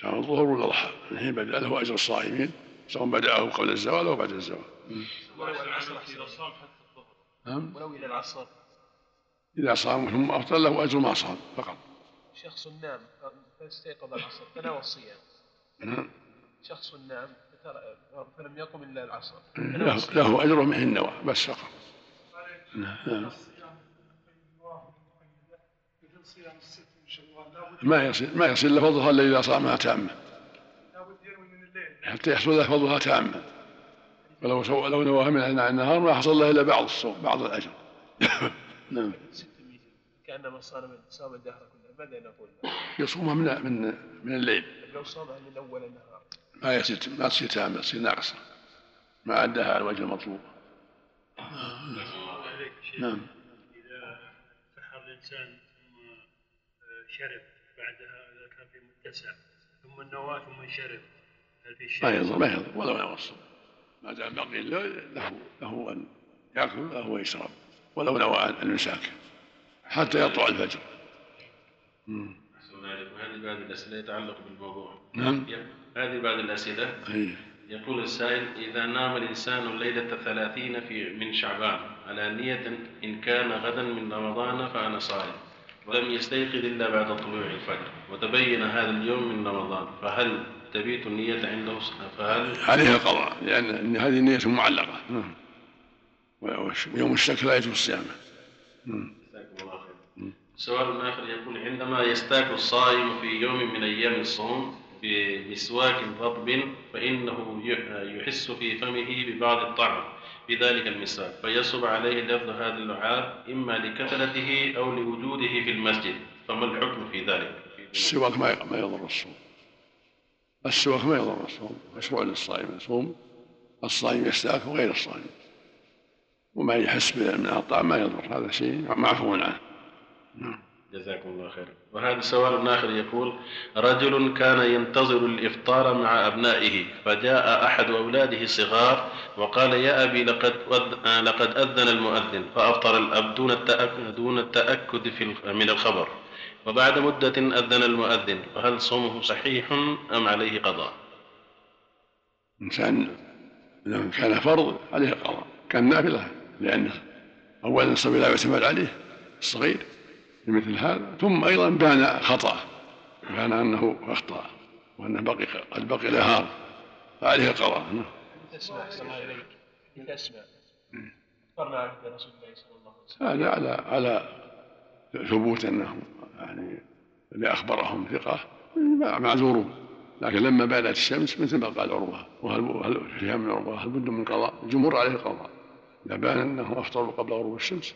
سواء 0.00 0.18
الظهر 0.18 0.44
ولا 0.44 0.64
الضحى. 0.64 0.90
من 1.10 1.18
حين 1.18 1.34
بدأ 1.34 1.58
له 1.58 1.80
أجر 1.80 1.94
الصائمين 1.94 2.52
سواء 2.88 3.06
بدأه 3.06 3.50
قبل 3.50 3.70
الزوال 3.70 4.06
أو 4.06 4.16
بعد 4.16 4.30
الزوال. 4.30 4.64
ولو 5.38 5.52
إلى 5.52 5.62
العصر 5.62 5.98
إذا 6.00 6.26
صام 6.26 6.52
حتى 6.52 6.80
الظهر 6.90 7.14
نعم. 7.46 7.76
ولو 7.76 7.96
إلى 7.96 8.06
العصر 8.06 8.46
إذا 9.58 9.74
صام 9.74 10.10
ثم 10.10 10.30
أفطر 10.30 10.58
له 10.58 10.84
أجر 10.84 10.98
ما 10.98 11.14
صام 11.14 11.36
فقط. 11.56 11.76
شخص 12.34 12.66
نام 12.66 13.00
فاستيقظ 13.60 14.14
العصر 14.14 14.44
تناول 14.54 14.78
الصيام. 14.78 15.18
نعم. 15.80 16.10
شخص 16.62 16.94
نام 16.94 17.28
فلم 18.38 18.58
يقم 18.58 18.82
إلا 18.82 19.04
العصر. 19.04 19.34
له, 19.58 19.96
له 19.96 20.44
أجره 20.44 20.62
من 20.62 20.82
النوى 20.82 21.12
بس 21.24 21.46
فقط. 21.46 21.70
نعم. 22.74 23.30
ما 27.82 28.04
يصير 28.04 28.28
ما 28.34 28.46
يصير 28.46 28.70
له 28.70 28.80
فضلها 28.80 29.10
الا 29.10 29.22
إذا 29.22 29.40
صامها 29.40 29.76
تامه 29.76 30.10
حتى 32.02 32.32
يحصل 32.32 32.50
له 32.50 32.68
فضلها 32.68 32.98
تامه 32.98 33.42
ولو 34.42 34.62
سو... 34.62 34.86
لو 34.86 35.02
نواها 35.02 35.30
من 35.30 35.40
النهار 35.40 36.00
ما 36.00 36.14
حصل 36.14 36.30
له 36.30 36.50
إلا 36.50 36.62
بعض 36.62 36.84
الصوم 36.84 37.22
بعض 37.22 37.42
الأجر. 37.42 37.70
نعم. 38.90 39.12
كأنما 40.26 40.60
صام 40.60 40.98
صام 41.10 41.34
الدهر 41.34 41.58
كله. 41.58 42.06
ماذا 42.06 42.20
نقول؟ 42.20 42.48
يصومها 42.98 43.34
من 43.34 43.64
من 43.64 43.94
من 44.24 44.34
الليل. 44.34 44.64
لو 44.94 45.04
صامها 45.04 45.38
من 45.50 45.56
أول 45.56 45.84
النهار. 45.84 46.09
ما 46.62 46.74
يصير 46.74 46.98
ما 47.18 47.28
تصير 47.28 47.48
تامه 47.48 47.80
تصير 47.80 48.00
ناقصة. 48.00 48.34
ما 49.24 49.44
أداها 49.44 49.74
على 49.74 49.78
الوجه 49.78 50.02
المطلوب. 50.02 50.40
نعم. 52.98 53.26
إذا 53.74 54.18
سحر 54.76 55.04
الإنسان 55.06 55.58
ثم 55.58 55.96
شرب 57.08 57.40
بعدها 57.78 58.32
إذا 58.32 58.56
كان 58.56 58.66
في 58.72 58.78
متسع 59.08 59.32
ثم 59.82 60.00
النواة 60.00 60.38
ثم 60.38 60.70
شرب 60.70 61.00
هل 61.66 61.76
في 61.76 61.88
شيء؟ 61.88 62.04
ما 62.04 62.10
يضر 62.10 62.38
ما 62.38 62.46
يضر 62.46 62.78
ولو 62.78 62.98
يوصل 62.98 63.36
ما 64.02 64.12
دام 64.12 64.34
بقي 64.34 64.60
له 64.60 64.86
له 65.60 65.92
أن 65.92 66.06
يأكل 66.56 66.90
له 66.90 67.08
ويشرب 67.08 67.50
ولو 67.96 68.18
نوى 68.18 68.44
الإمساك 68.44 69.12
حتى 69.84 70.26
يطلع 70.26 70.48
الفجر. 70.48 70.80
هذه 72.08 73.42
بعض 73.42 73.56
الأسئلة 73.56 73.96
يتعلق 73.96 74.40
بالموضوع. 74.40 75.00
نعم. 75.14 75.46
هذه 75.96 76.18
بعض 76.20 76.38
الأسئلة 76.38 76.94
أي 77.14 77.28
يقول 77.68 78.02
السائل 78.02 78.46
إذا 78.56 78.86
نام 78.86 79.16
الإنسان 79.16 79.66
الليلة 79.66 80.12
الثلاثين 80.12 80.80
في 80.80 81.12
من 81.14 81.32
شعبان 81.32 81.80
على 82.08 82.34
نية 82.34 82.78
إن 83.04 83.20
كان 83.20 83.52
غدا 83.52 83.82
من 83.82 84.12
رمضان 84.12 84.68
فأنا 84.68 84.98
صائم 84.98 85.32
ولم 85.86 86.10
يستيقظ 86.10 86.64
إلا 86.64 86.90
بعد 86.90 87.16
طلوع 87.16 87.46
الفجر 87.46 87.90
وتبين 88.12 88.62
هذا 88.62 88.90
اليوم 88.90 89.38
من 89.38 89.46
رمضان 89.46 89.86
فهل 90.02 90.44
تبيت 90.74 91.06
النية 91.06 91.48
عنده 91.48 91.78
فهل 92.18 92.56
عليها 92.68 92.96
قضاء 92.98 93.36
لأن 93.42 93.96
هذه 93.96 94.18
النية 94.18 94.38
معلقة 94.46 95.00
ويوم 96.40 97.12
الشك 97.12 97.44
لا 97.44 97.56
يجوز 97.56 97.74
صيامه. 97.74 98.04
جزاكم 98.86 99.62
الله 99.62 99.78
خير. 99.78 100.32
سؤال 100.56 101.00
آخر 101.00 101.28
يقول 101.28 101.58
عندما 101.58 102.02
يستاك 102.02 102.50
الصائم 102.50 103.20
في 103.20 103.26
يوم 103.26 103.74
من 103.74 103.82
أيام 103.82 104.20
الصوم 104.20 104.79
بمسواك 105.02 106.04
رطب 106.20 106.62
فإنه 106.92 107.62
يحس 108.02 108.50
في 108.50 108.78
فمه 108.78 109.24
ببعض 109.26 109.66
الطعم 109.66 110.04
في 110.46 110.54
ذلك 110.54 110.86
المسواك 110.86 111.34
فيصب 111.42 111.84
عليه 111.84 112.22
لفظ 112.22 112.48
هذا 112.48 112.76
اللعاب 112.76 113.44
إما 113.48 113.72
لكثرته 113.72 114.74
أو 114.76 114.92
لوجوده 114.92 115.48
في 115.48 115.70
المسجد 115.70 116.14
فما 116.48 116.64
الحكم 116.64 117.08
في 117.12 117.24
ذلك؟ 117.24 117.54
السواك 117.92 118.38
ما 118.38 118.78
يضر 118.78 119.04
الصوم. 119.04 119.34
السواك 120.66 121.04
ما 121.04 121.16
يضر 121.16 121.44
الصوم 121.44 121.78
مشروع 121.96 122.22
للصائم 122.22 122.76
يصوم 122.76 123.16
الصائم 123.84 124.26
يستاك 124.26 124.66
وغير 124.66 124.90
الصائم. 124.90 125.26
وما 126.54 126.74
يحس 126.74 127.16
من 127.16 127.46
الطعام 127.46 127.88
ما 127.88 127.98
يضر 127.98 128.38
هذا 128.38 128.50
شيء 128.50 128.94
معفو 128.96 129.34
عنه. 129.34 129.60
نعم. 130.34 130.69
جزاكم 130.92 131.28
الله 131.28 131.48
خيرا. 131.48 131.68
وهذا 131.92 132.20
سؤال 132.20 132.68
آخر 132.68 132.90
يقول 132.90 133.38
رجل 133.76 134.34
كان 134.38 134.60
ينتظر 134.74 135.16
الإفطار 135.16 135.94
مع 135.94 136.26
أبنائه 136.26 136.84
فجاء 137.04 137.64
أحد 137.64 137.90
أولاده 137.90 138.42
الصغار 138.42 139.10
وقال 139.36 139.72
يا 139.72 140.04
أبي 140.04 140.24
لقد 140.24 140.54
لقد 141.22 141.58
أذن 141.58 141.88
المؤذن. 141.88 142.44
فأفطر 142.54 142.98
الأب 142.98 143.34
دون 143.34 143.50
التأكد, 143.50 144.14
دون 144.14 144.38
التأكد 144.38 145.08
في 145.08 145.24
من 145.52 145.70
الخبر. 145.70 146.08
وبعد 146.66 146.98
مدة 146.98 147.38
أذن 147.58 147.82
المؤذن. 147.82 148.42
فهل 148.54 148.80
صومه 148.80 149.22
صحيح 149.22 149.72
أم 150.12 150.28
عليه 150.28 150.60
قضاء؟ 150.60 150.92
إنسان 152.62 153.16
إذا 153.86 154.10
كان 154.18 154.40
فرض 154.40 154.78
عليه 154.92 155.10
قضاء 155.10 155.46
كان 155.68 155.88
نافلة 155.88 156.28
لأنه 156.60 156.92
أولا 157.64 157.92
الصبي 157.92 158.18
لا 158.18 158.28
يعتمد 158.28 158.62
عليه 158.62 158.92
الصغير. 159.40 159.86
في 160.44 160.50
مثل 160.50 160.78
هذا. 160.78 161.16
ثم 161.20 161.44
أيضا 161.44 161.70
بان 161.70 162.06
خطأ 162.20 162.56
بان 163.30 163.52
أنه 163.52 163.96
أخطأ 164.02 164.44
وأنه 164.98 165.20
بقي 165.20 165.46
قد 165.70 165.88
بقي 165.88 166.10
نهار 166.10 166.46
فعليه 167.20 167.50
القضاء. 167.50 168.04
تسمع 168.52 168.82
أحسن 168.82 169.02
الله 169.02 169.24
إليك 169.24 169.46
تسمع 170.08 170.38
اخترنا 171.50 171.78
عهد 171.78 172.06
رسول 172.06 172.32
الله 172.32 172.54
صلى 172.54 172.72
الله 172.78 172.92
عليه 172.92 173.04
وسلم 173.04 173.26
هذا 173.26 173.50
على 173.50 173.68
على 173.86 174.28
ثبوت 175.28 175.64
أنه 175.64 175.96
يعني 176.38 176.78
اللي 177.32 177.52
أخبرهم 177.52 178.06
ثقة 178.12 178.40
معذورون. 179.18 179.74
لكن 180.20 180.38
لما 180.38 180.64
بانت 180.64 180.86
الشمس 180.86 181.40
مثل 181.40 181.58
ما 181.58 181.68
قال 181.68 181.92
عروة 181.92 182.26
وهل 182.42 183.00
فيها 183.18 183.36
من 183.36 183.50
عروة 183.50 183.84
هل 183.84 183.88
بد 183.88 184.08
من 184.08 184.24
قضاء؟ 184.24 184.54
الجمهور 184.62 184.96
عليه 184.96 185.10
القضاء 185.10 185.50
إذا 186.06 186.16
بان 186.16 186.38
أنهم 186.38 186.78
أفطروا 186.78 187.12
قبل 187.12 187.32
غروب 187.32 187.56
الشمس 187.56 187.94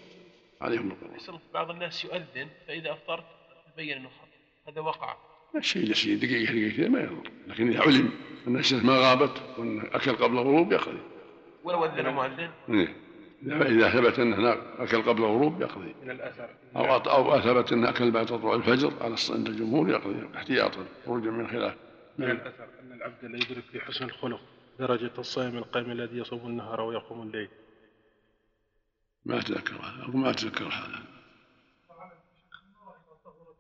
عليهم 0.61 0.91
القضاء 0.91 1.41
بعض 1.55 1.71
الناس 1.71 2.05
يؤذن 2.05 2.49
فإذا 2.69 2.93
أفطرت 2.93 3.25
تبين 3.73 3.97
أنه 3.97 4.09
خطأ. 4.09 4.73
هذا 4.73 4.81
وقع. 4.81 5.17
الشيء 5.57 5.91
يسير 5.91 6.19
دقيقة 6.19 6.53
دقيقتين 6.53 6.93
ما 6.93 7.01
يضر 7.01 7.31
لكن 7.47 7.69
إذا 7.69 7.81
علم 7.81 8.11
أن 8.49 8.57
الشمس 8.57 8.85
ما 8.85 8.93
غابت 8.93 9.43
وأن 9.59 9.81
أكل 9.93 10.13
قبل 10.13 10.39
الغروب 10.39 10.73
يقضي. 10.73 10.99
ولو 11.65 11.85
أذن 11.85 12.09
مؤذن؟ 12.09 12.51
إيه. 12.69 12.97
إذا 13.47 13.91
ثبت 13.91 14.19
أنه 14.19 14.53
أكل 14.79 15.03
قبل 15.03 15.23
الغروب 15.23 15.63
يقضي. 15.63 15.95
من 16.03 16.11
الأثر. 16.11 16.49
أو 16.77 16.97
أو 16.97 17.41
ثبت 17.41 17.73
أنه 17.73 17.89
أكل 17.89 18.11
بعد 18.11 18.27
طلوع 18.27 18.55
الفجر 18.55 18.93
على 19.01 19.17
عند 19.31 19.49
الجمهور 19.49 19.91
يقضي 19.91 20.29
احتياطا. 20.37 20.85
خروجا 21.07 21.31
من 21.31 21.49
خلاف. 21.49 21.77
من 22.19 22.31
الأثر 22.31 22.69
أن 22.83 22.93
العبد 22.93 23.25
لا 23.25 23.37
يدرك 23.37 23.65
في 23.73 23.81
حسن 23.81 24.05
الخلق 24.05 24.41
درجة 24.79 25.13
الصائم 25.19 25.59
القائم 25.59 25.91
الذي 25.91 26.19
يصوم 26.19 26.47
النهار 26.47 26.81
ويقوم 26.81 27.23
الليل. 27.23 27.49
ما 29.27 29.39
أتذكر 29.39 29.75
هذا 29.75 30.03
أقول 30.03 30.17
ما 30.17 30.31
أتذكر 30.31 30.65
هذا. 30.65 31.03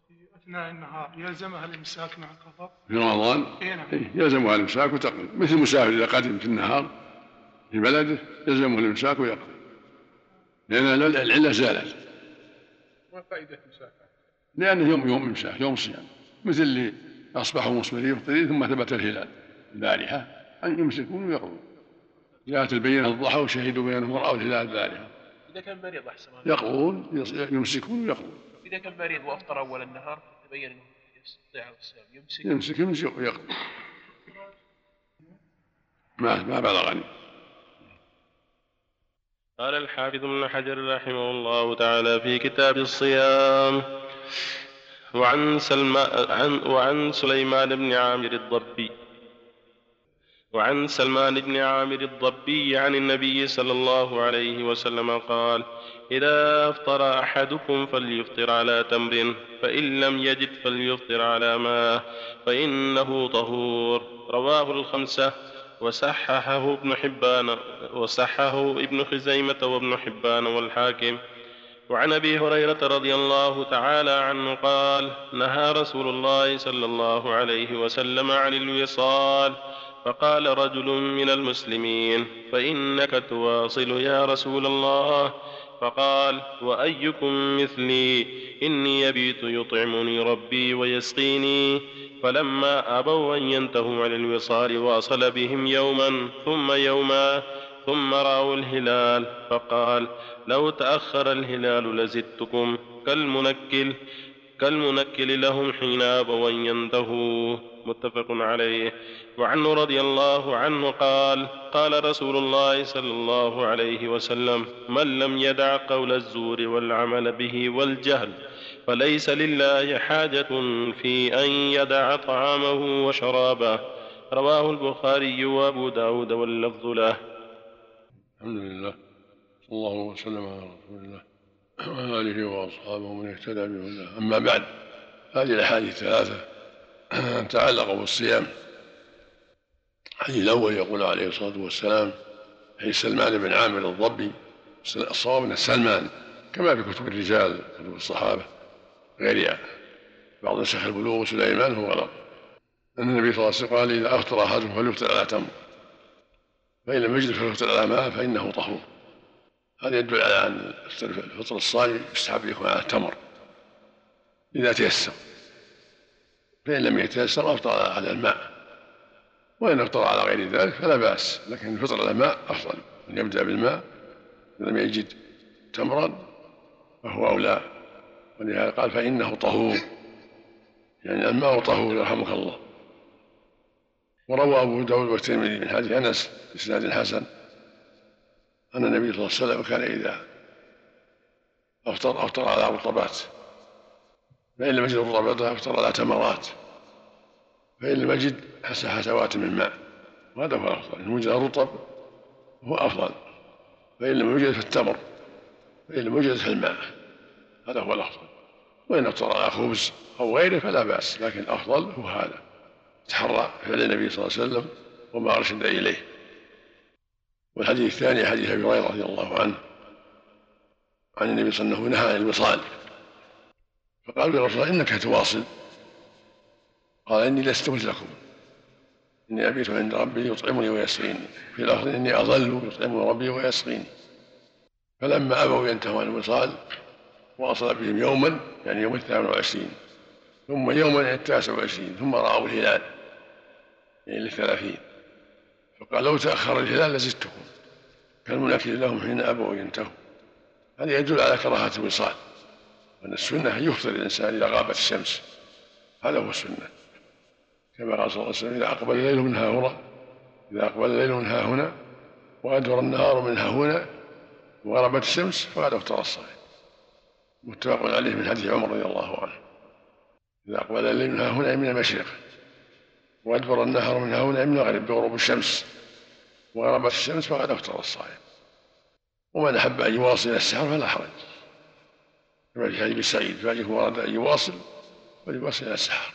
في 0.09 0.15
أثناء 0.37 0.71
النهار 0.71 1.13
يلزمها 1.17 1.65
الإمساك 1.65 2.19
مع 2.19 2.31
القضاء. 2.31 2.73
في 2.89 2.97
رمضان؟ 2.97 3.45
إيه 3.63 3.75
نعم. 3.75 3.87
يلزمها 4.15 4.55
الإمساك 4.55 4.93
وتقضي. 4.93 5.29
مثل 5.37 5.55
المسافر 5.55 5.89
إذا 5.89 6.07
قدم 6.07 6.39
في 6.39 6.47
النهار 6.47 6.91
في 7.71 7.81
بلده 7.81 8.19
يلزمه 8.49 8.79
الإمساك 8.79 9.21
ويقضي. 9.21 9.55
لأن 10.69 11.03
العلة 11.03 11.53
زالت. 11.53 11.97
ما 13.13 13.23
فائدة 13.31 13.59
إمساك 13.67 13.93
لأنه 14.57 14.89
يوم 14.89 15.09
يوم 15.09 15.23
إمساك 15.23 15.61
يوم 15.61 15.77
صيام. 15.77 16.05
مثل 16.45 16.63
اللي 16.63 16.93
أصبحوا 17.37 17.73
مصبرين 17.73 18.15
مفطرين 18.15 18.49
ثم 18.49 18.67
ثبت 18.67 18.93
الهلال. 18.93 19.29
البارحة 19.75 20.17
أن 20.65 20.79
يمسكون 20.79 21.25
ويقضون. 21.25 21.61
جاءت 22.49 22.73
البينة 22.73 23.09
الضحى 23.09 23.39
وشهدوا 23.39 23.85
بينهم 23.85 24.11
ورأوا 24.11 24.37
الهلال 24.37 24.69
البارحة. 24.69 25.14
إذا 25.55 25.61
كان 25.61 25.83
مريض 25.83 26.09
أحسن 26.09 26.31
يقضون 26.47 27.25
يمسكون 27.53 28.05
ويقضون 28.05 28.39
إذا 28.67 28.79
كان 28.79 28.99
مريض 28.99 29.25
وأفطر 29.25 29.59
أول 29.59 29.83
النهار 29.83 30.23
تبين 30.49 30.71
أنه 30.71 30.83
يستطيع 31.25 31.71
الصيام 31.79 32.07
يمسك. 32.13 32.45
يمسك 32.45 32.79
يمسك 32.79 33.17
ويقضي 33.19 33.55
ما 36.19 36.43
ما 36.43 36.61
بلغني 36.61 37.05
قال 39.59 39.75
الحافظ 39.75 40.25
ابن 40.25 40.49
حجر 40.49 40.95
رحمه 40.97 41.31
الله 41.31 41.75
تعالى 41.75 42.21
في 42.21 42.39
كتاب 42.39 42.77
الصيام 42.77 43.83
وعن 45.15 45.59
سلمان 45.59 46.31
عن 46.31 46.63
وعن 46.67 47.13
سليمان 47.13 47.77
بن 47.77 47.93
عامر 47.93 48.33
الضبي. 48.33 48.91
وعن 50.55 50.89
سلمان 50.89 51.41
بن 51.41 51.57
عامر 51.57 52.01
الضبي 52.01 52.77
عن 52.77 52.95
النبي 52.95 53.47
صلى 53.47 53.73
الله 53.73 54.21
عليه 54.23 54.63
وسلم 54.65 55.19
قال 55.19 55.65
إذا 56.13 56.69
أفطر 56.69 57.19
أحدكم 57.19 57.87
فليفطر 57.87 58.51
على 58.51 58.85
تمر 58.91 59.35
فإن 59.63 60.01
لم 60.01 60.19
يجد 60.19 60.49
فليفطر 60.65 61.21
على 61.21 61.59
ماء 61.59 62.03
فإنه 62.47 63.29
طهور. 63.29 64.03
رواه 64.31 64.71
الخمسة. 64.71 65.33
وصححه 65.81 66.73
ابن 66.73 66.95
حبان 66.95 67.57
وصححه 67.95 68.71
ابن 68.71 69.05
خزيمة 69.05 69.57
وابن 69.63 69.97
حبان 69.97 70.47
والحاكم. 70.47 71.19
وعن 71.89 72.13
أبي 72.13 72.39
هريرة 72.39 72.79
رضي 72.83 73.15
الله 73.15 73.65
تعالى 73.65 74.11
عنه 74.11 74.55
قال 74.55 75.11
نهى 75.33 75.73
رسول 75.73 76.09
الله 76.09 76.57
صلى 76.57 76.85
الله 76.87 77.33
عليه 77.35 77.77
وسلم 77.77 78.31
عن 78.31 78.55
الوصال 78.55 79.53
فقال 80.05 80.59
رجل 80.59 80.87
من 80.87 81.31
المسلمين 81.31 82.27
فإنك 82.53 83.25
تواصل 83.31 84.01
يا 84.01 84.25
رسول 84.25 84.67
الله. 84.67 85.33
فقال 85.81 86.41
وأيكم 86.63 87.63
مثلي؟ 87.63 88.27
إني 88.63 89.01
يبيت 89.01 89.43
يطعمني 89.43 90.21
ربي 90.21 90.75
ويسقيني. 90.75 91.81
فلما 92.23 92.99
أبوا 92.99 93.37
أن 93.37 93.43
ينتهوا 93.43 94.05
عن 94.05 94.15
الوصال 94.15 94.79
واصل 94.79 95.31
بهم 95.31 95.67
يوما 95.67 96.29
ثم 96.45 96.73
يوما 96.73 97.43
ثم 97.87 98.15
رأوا 98.15 98.57
الهلال. 98.57 99.25
فقال 99.51 100.07
لو 100.47 100.71
تأخر 100.71 101.33
الهلال 101.33 101.97
لزدتكم. 101.97 102.77
كالمنكل 103.07 103.93
كالمنكل 104.61 105.41
لهم 105.41 105.73
حين 105.73 106.03
ابوا 106.03 106.51
ان 106.51 106.67
ينتهوا. 106.67 107.74
متفق 107.87 108.27
عليه. 108.31 108.93
وعنه 109.39 109.75
رضي 109.75 110.01
الله 110.01 110.57
عنه 110.57 110.91
قال 110.91 111.47
قال 111.73 112.05
رسول 112.05 112.37
الله 112.37 112.85
صلى 112.85 113.11
الله 113.11 113.67
عليه 113.67 114.09
وسلم 114.09 114.67
من 114.89 115.19
لم 115.19 115.39
يدع 115.39 115.77
قول 115.77 116.13
الزور 116.13 116.61
والعمل 116.61 117.33
به 117.33 117.71
والجهل 117.71 118.33
فليس 118.87 119.29
لله 119.29 119.99
حاجة 119.99 120.49
في 121.03 121.45
أن 121.45 121.51
يدع 121.51 122.17
طعامه 122.17 123.07
وشرابه. 123.07 123.81
رواه 124.33 124.71
البخاري 124.71 125.45
وأبو 125.45 125.89
داود 125.89 126.33
واللفظ 126.33 126.87
له. 126.87 127.17
الحمد 128.41 128.57
لله 128.57 128.95
صلى 129.69 129.77
الله 129.77 129.95
وسلم 129.95 130.47
على 130.47 130.59
رسول 130.59 131.05
الله 131.05 131.23
وعلى 131.89 132.21
آله 132.21 132.45
وأصحابه 132.45 133.13
من 133.13 133.29
اهتدى 133.31 133.67
بهداه 133.67 134.19
أما 134.19 134.39
بعد 134.39 134.63
هذه 135.33 135.53
الأحاديث 135.53 136.03
الثلاثة. 136.03 136.54
تعلق 137.51 137.93
بالصيام. 137.93 138.47
الحديث 140.21 140.43
الأول 140.43 140.75
يقول 140.75 141.03
عليه 141.03 141.29
الصلاة 141.29 141.59
والسلام 141.59 142.13
حديث 142.81 143.01
سلمان 143.01 143.39
بن 143.39 143.53
عامر 143.53 143.89
الضبي 143.89 144.33
الصواب 144.97 145.43
من 145.43 145.57
سلمان 145.57 146.09
كما 146.53 146.83
في 146.83 146.93
كتب 146.93 147.09
الرجال 147.09 147.61
كتب 147.79 147.95
الصحابة 147.95 148.43
غيرها 149.21 149.59
بعض 150.43 150.59
نسخ 150.61 150.85
البلوغ 150.85 151.25
سليمان 151.25 151.75
هو 151.75 151.87
غلط. 151.87 152.11
أن 152.99 153.11
النبي 153.11 153.33
صلى 153.33 153.45
الله 153.45 153.57
عليه 153.57 153.65
وسلم 153.65 153.77
قال 153.77 153.91
إذا 153.91 154.15
أفطر 154.15 154.45
أحدكم 154.45 154.75
فليفطر 154.75 155.17
على 155.17 155.27
تمر. 155.27 155.47
فإن 156.87 157.03
لم 157.03 157.17
يجد 157.17 157.33
فليفطر 157.33 157.71
على 157.71 157.87
ماء 157.87 158.11
فإنه 158.11 158.51
طهور. 158.51 158.81
هذا 159.83 159.99
يدل 159.99 160.21
على 160.23 160.47
أن 160.47 160.75
الفطر 161.03 161.57
الصائم 161.57 162.05
يستحب 162.13 162.45
يكون 162.45 162.67
على 162.67 162.81
التمر 162.81 163.15
إذا 164.57 164.73
تيسر. 164.73 165.13
فإن 166.67 166.83
لم 166.83 166.99
يتيسر 166.99 167.55
أفطر 167.55 167.71
على 167.71 168.11
الماء 168.11 168.51
وإن 169.61 169.81
أفطر 169.81 170.05
على 170.05 170.23
غير 170.23 170.49
ذلك 170.49 170.75
فلا 170.75 170.97
بأس 170.97 171.41
لكن 171.49 171.75
الفطر 171.75 172.01
على 172.01 172.11
الماء 172.11 172.39
أفضل 172.49 172.79
أن 173.11 173.19
يبدأ 173.19 173.43
بالماء 173.43 173.83
إن 174.61 174.67
لم 174.67 174.77
يجد 174.77 175.07
تمرا 175.73 176.19
فهو 177.03 177.29
أولى. 177.29 177.61
ولهذا 178.41 178.71
قال 178.71 178.91
فإنه 178.91 179.35
طهور 179.35 179.77
يعني 181.05 181.29
الماء 181.29 181.61
طهور 181.61 181.95
يرحمك 181.95 182.29
الله. 182.29 182.59
وروى 184.29 184.63
أبو 184.63 184.83
داود 184.83 185.09
والترمذي 185.09 185.59
من 185.59 185.69
حديث 185.69 185.93
أنس 185.93 186.31
بإسناد 186.53 186.91
حسن 186.91 187.23
أن 188.75 188.85
النبي 188.85 189.13
صلى 189.13 189.27
الله 189.27 189.55
عليه 189.55 189.61
وسلم 189.61 189.63
كان 189.63 189.83
إذا 189.83 190.21
أفطر 191.87 192.25
أفطر 192.25 192.49
على 192.49 192.77
رطبات. 192.77 193.19
فإن 194.59 194.75
لم 194.77 194.85
يجد 194.85 194.97
الرطب 194.97 195.43
أفطر 195.43 195.81
على 195.81 195.93
تمرات 195.93 196.47
فإن 197.81 197.97
لم 197.97 198.11
يجد 198.11 198.41
حس 198.65 198.87
حسوات 198.87 199.37
من 199.37 199.57
ماء. 199.57 199.73
وهذا 200.37 200.57
هو 200.57 200.69
الأفضل 200.69 201.01
إن 201.01 201.09
وجد 201.09 201.27
الرطب 201.27 201.69
هو 202.63 202.75
أفضل. 202.75 203.11
فإن 204.01 204.13
لم 204.13 204.31
يوجد 204.31 204.53
فالتمر 204.53 204.97
فإن 205.89 206.05
لم 206.05 206.17
يوجد 206.17 206.35
فالماء. 206.35 206.77
هذا 207.69 207.81
هو 207.81 207.95
الأفضل. 207.95 208.27
وإن 208.89 209.07
أفطر 209.07 209.37
على 209.37 209.51
خبز 209.51 209.93
أو 210.21 210.39
غيره 210.39 210.59
فلا 210.59 210.85
بأس 210.85 211.23
لكن 211.23 211.41
الأفضل 211.41 211.83
هو 211.83 212.09
هذا. 212.09 212.43
تحرى 213.09 213.51
فعل 213.63 213.83
النبي 213.83 214.11
صلى 214.11 214.25
الله 214.25 214.39
عليه 214.39 214.53
وسلم 214.53 214.69
وما 215.13 215.37
أرشد 215.37 215.67
إليه. 215.67 215.97
والحديث 217.57 217.93
الثاني 217.93 218.27
حديث 218.27 218.51
أبي 218.51 218.63
هريرة 218.63 218.89
رضي 218.89 219.03
الله 219.03 219.41
عنه 219.41 219.55
عن 221.19 221.31
النبي 221.31 221.51
صلى 221.51 221.67
الله 221.67 221.77
عليه 221.77 221.87
وسلم 221.87 222.05
نهى 222.05 222.15
عن 222.15 222.23
الوصال. 222.23 222.61
فقالوا 224.07 224.41
يا 224.41 224.47
رسول 224.47 224.63
الله 224.63 224.75
إنك 224.75 225.03
تواصل. 225.03 225.43
قال 227.07 227.27
إني 227.27 227.43
لست 227.43 227.71
مثلكم 227.71 228.07
إني 229.31 229.49
أبيت 229.49 229.71
عند 229.71 229.95
ربي 229.95 230.29
يطعمني 230.29 230.69
ويسقيني. 230.69 231.27
في 231.57 231.63
لفظ 231.63 231.89
إني 231.89 232.21
أظل 232.21 232.61
يطعمني 232.69 233.09
ربي 233.09 233.29
ويسقيني. 233.29 233.85
فلما 235.01 235.45
أبوا 235.45 235.69
ينتهوا 235.69 236.01
عن 236.01 236.07
الوصال 236.07 236.53
واصل 237.39 237.75
بهم 237.75 237.99
يوما 237.99 238.41
يعني 238.67 238.83
يوم 238.83 238.95
الثامن 238.95 239.27
والعشرين. 239.27 239.71
ثم 240.49 240.71
يوما 240.71 241.15
التاسع 241.15 241.53
والعشرين 241.53 241.97
ثم 241.99 242.15
رأوا 242.15 242.47
الهلال 242.47 242.83
يعني 244.07 244.21
للثلاثين. 244.21 244.77
فقال 245.81 246.05
لو 246.05 246.17
تأخر 246.17 246.59
الهلال 246.59 246.93
لزدتكم 246.93 247.41
كالمنكر 248.27 248.71
لهم 248.71 249.01
حين 249.01 249.21
أبوا 249.21 249.55
ينتهوا 249.55 249.91
هذا 250.79 250.99
يدل 250.99 251.21
على 251.21 251.37
كراهة 251.37 251.73
الوصال. 251.79 252.15
وأن 253.05 253.13
السنة 253.13 253.57
أن 253.57 253.65
يفطر 253.65 253.89
الإنسان 253.89 254.35
إذا 254.35 254.47
غابت 254.47 254.71
الشمس. 254.71 255.23
هذا 256.03 256.19
هو 256.19 256.31
السنة. 256.31 256.69
كما 257.79 257.97
قال 257.97 258.11
صلى 258.11 258.23
الله 258.23 258.27
عليه 258.27 258.29
وسلم 258.29 258.55
إذا 258.55 258.67
أقبل 258.67 258.97
الليل 258.97 259.19
من 259.19 259.37
ها 259.37 259.51
هنا 259.51 259.77
إذا 260.53 260.67
أقبل 260.67 260.91
الليل 260.91 261.13
من 261.13 261.27
ها 261.27 261.43
هنا 261.43 261.73
وأدبر 262.43 262.79
النهار 262.79 263.21
من 263.21 263.39
ها 263.39 263.49
هنا 263.49 263.87
وغربت 264.65 265.03
الشمس 265.03 265.45
فقد 265.45 265.75
أفطر 265.75 266.01
الصائم. 266.01 266.37
متفق 267.45 267.95
عليه 267.95 268.15
من 268.15 268.29
حديث 268.29 268.47
عمر 268.47 268.71
رضي 268.71 268.83
الله 268.83 269.23
عنه. 269.23 269.33
إذا 270.49 270.59
أقبل 270.59 270.87
الليل 270.87 271.11
من 271.11 271.21
ها 271.21 271.31
هنا 271.31 271.57
من 271.57 271.69
المشرق 271.69 272.07
وأدبر 273.25 273.63
النهار 273.63 273.99
من 273.99 274.13
ها 274.13 274.23
هنا 274.23 274.45
من 274.45 274.59
المغرب 274.59 274.87
بغروب 274.87 275.15
الشمس 275.15 275.67
وغربت 276.55 276.93
الشمس 276.93 277.27
فقد 277.27 277.51
أفطر 277.51 277.79
الصائم. 277.79 278.19
ومن 279.35 279.57
أحب 279.57 279.81
أن 279.81 279.95
يواصل 279.95 280.31
السحر 280.31 280.69
فلا 280.69 280.87
حرج. 280.87 281.34
في 282.55 282.83
حديث 282.85 283.11
سعيد 283.11 283.37
فإنه 283.37 283.81
أراد 283.81 283.99
أن 283.99 284.15
يواصل 284.15 284.53
فليواصل 285.27 285.67
إلى 285.67 285.75
السحر 285.75 286.15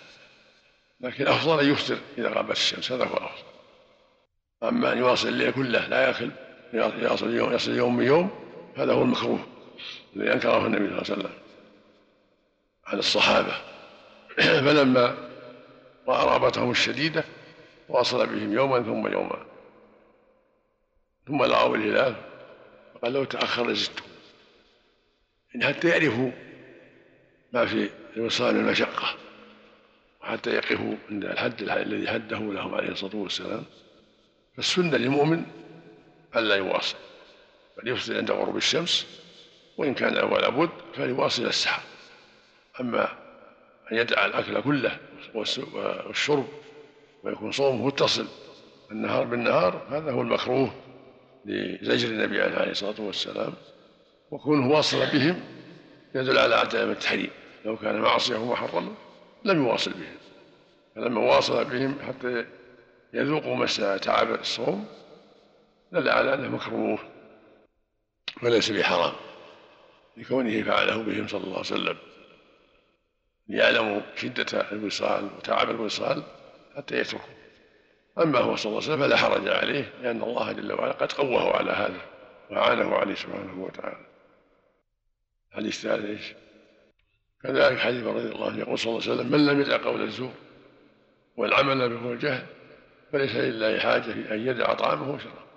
لكن 1.02 1.24
الأفضل 1.24 1.60
أن 1.60 1.72
يفطر 1.72 1.98
إذا 2.18 2.30
غابت 2.30 2.52
الشمس 2.52 2.92
هذا 2.92 3.06
هو 3.06 3.18
الأفضل 3.18 3.44
أما 4.64 4.92
أن 4.94 4.98
يواصل 4.98 5.28
الليل 5.28 5.52
كله 5.52 5.88
لا 5.88 6.08
يأكل 6.08 6.32
يصل 6.74 7.34
يوم 7.34 7.54
يصل 7.54 7.72
يوم 7.72 7.98
بيوم 7.98 8.30
هذا 8.78 8.94
هو 8.94 9.02
المكروه 9.02 9.40
الذي 10.16 10.34
أنكره 10.34 10.66
النبي 10.66 10.88
صلى 10.88 10.88
الله 10.88 11.04
عليه 11.04 11.14
وسلم 11.14 11.32
على 12.86 13.00
الصحابة. 13.00 13.54
فلما 14.66 15.16
رأى 16.08 16.26
رغبتهم 16.26 16.72
الشديدة 16.72 17.24
واصل 17.90 18.28
بهم 18.28 18.54
يوما 18.54 18.84
ثم 18.84 19.08
يوما. 19.08 19.46
ثم 21.28 21.42
رأوا 21.42 21.76
الهلال 21.76 22.16
فقال 22.96 23.14
لو 23.14 23.24
تأخر 23.24 23.68
لزدتم 23.68 24.04
حتى 25.62 25.90
يعرفوا 25.90 26.32
ما 27.54 27.66
في 27.66 27.90
الوصال 28.18 28.56
المشقة 28.56 29.16
وحتى 30.22 30.50
يقفوا 30.50 30.96
عند 31.10 31.26
الحد 31.26 31.62
الذي 31.62 32.08
حده 32.08 32.38
لهم 32.40 32.76
عليه 32.76 32.90
الصلاة 32.90 33.16
والسلام. 33.16 33.64
فالسنة 34.56 34.98
للمؤمن 34.98 35.46
ألا 36.36 36.56
يواصل 36.56 36.96
بل 37.78 37.88
يفطر 37.88 38.18
عند 38.18 38.32
غروب 38.32 38.58
الشمس 38.58 39.08
وإن 39.78 39.94
كان 39.94 40.24
ولا 40.32 40.50
بد 40.50 40.70
فليواصل 40.94 41.46
السحر 41.46 41.82
أما 42.80 43.04
أن 43.92 43.98
يدع 43.98 44.26
الأكل 44.26 44.62
كله 44.62 44.98
والشرب 45.34 46.48
ويكون 47.24 47.52
صومه 47.52 47.86
متصل 47.86 48.28
النهار 48.92 49.24
بالنهار 49.24 49.88
هذا 49.90 50.12
هو 50.12 50.22
المكروه 50.22 50.74
لزجر 51.46 52.10
النبي 52.10 52.42
عليه 52.42 52.72
الصلاة 52.72 53.02
والسلام. 53.02 53.54
وكونه 54.32 54.72
واصل 54.72 55.00
بهم 55.00 55.42
يدل 56.16 56.38
على 56.38 56.56
عدم 56.56 56.92
التحريم. 56.92 57.30
لو 57.66 57.78
كان 57.78 58.02
معصية 58.02 58.46
محرمة 58.46 58.92
لم 59.46 59.64
يواصل 59.64 59.92
بهم. 59.92 60.18
فلما 60.96 61.22
واصل 61.22 61.66
بهم 61.66 62.00
حتى 62.08 62.46
يذوقوا 63.14 63.56
مس 63.56 63.76
تعب 63.76 64.34
الصوم 64.34 64.86
دل 65.92 66.10
على 66.10 66.34
انه 66.34 66.48
مكروه 66.48 67.00
وليس 68.44 68.72
بحرام. 68.72 69.14
لكونه 70.18 70.64
فعله 70.64 70.98
بهم 70.98 71.28
صلى 71.28 71.44
الله 71.44 71.58
عليه 71.58 71.60
وسلم. 71.60 71.98
ليعلموا 73.48 74.02
شدة 74.16 74.72
الوصال 74.72 75.30
وتعب 75.38 75.70
الوصال 75.70 76.24
حتى 76.78 77.00
يتركوا 77.00 77.40
أما 78.18 78.40
هو 78.40 78.56
صلى 78.56 78.70
الله 78.70 78.84
عليه 78.84 78.94
وسلم 78.94 79.08
فلا 79.08 79.18
حرج 79.18 79.48
عليه 79.48 79.94
لأن 80.02 80.24
الله 80.24 80.52
جل 80.52 80.74
وعلا 80.74 80.92
قد 80.92 81.12
قوه 81.12 81.56
على 81.58 81.72
هذا 81.72 82.02
وأعانه 82.52 82.96
عليه 82.96 83.16
سبحانه 83.16 83.64
وتعالى. 83.64 84.09
الحديث 85.52 85.76
الثالث 85.76 86.06
إيش؟ 86.06 86.34
كذلك 87.44 87.78
حديث 87.78 88.04
رضي 88.04 88.30
الله 88.30 88.48
عنه 88.48 88.60
يقول 88.60 88.80
صلى 88.80 88.92
الله 88.92 89.04
عليه 89.04 89.14
وسلم 89.14 89.32
من 89.32 89.46
لم 89.46 89.62
يدع 89.62 89.78
قول 89.78 90.02
الزور 90.02 90.34
والعمل 91.38 91.90
به 91.90 92.06
والجهل 92.06 92.46
فليس 93.12 93.36
لله 93.36 93.80
حاجة 93.80 94.02
في 94.02 94.34
أن 94.34 94.48
يدع 94.48 94.74
طعامه 94.74 95.14
وشرابه 95.14 95.50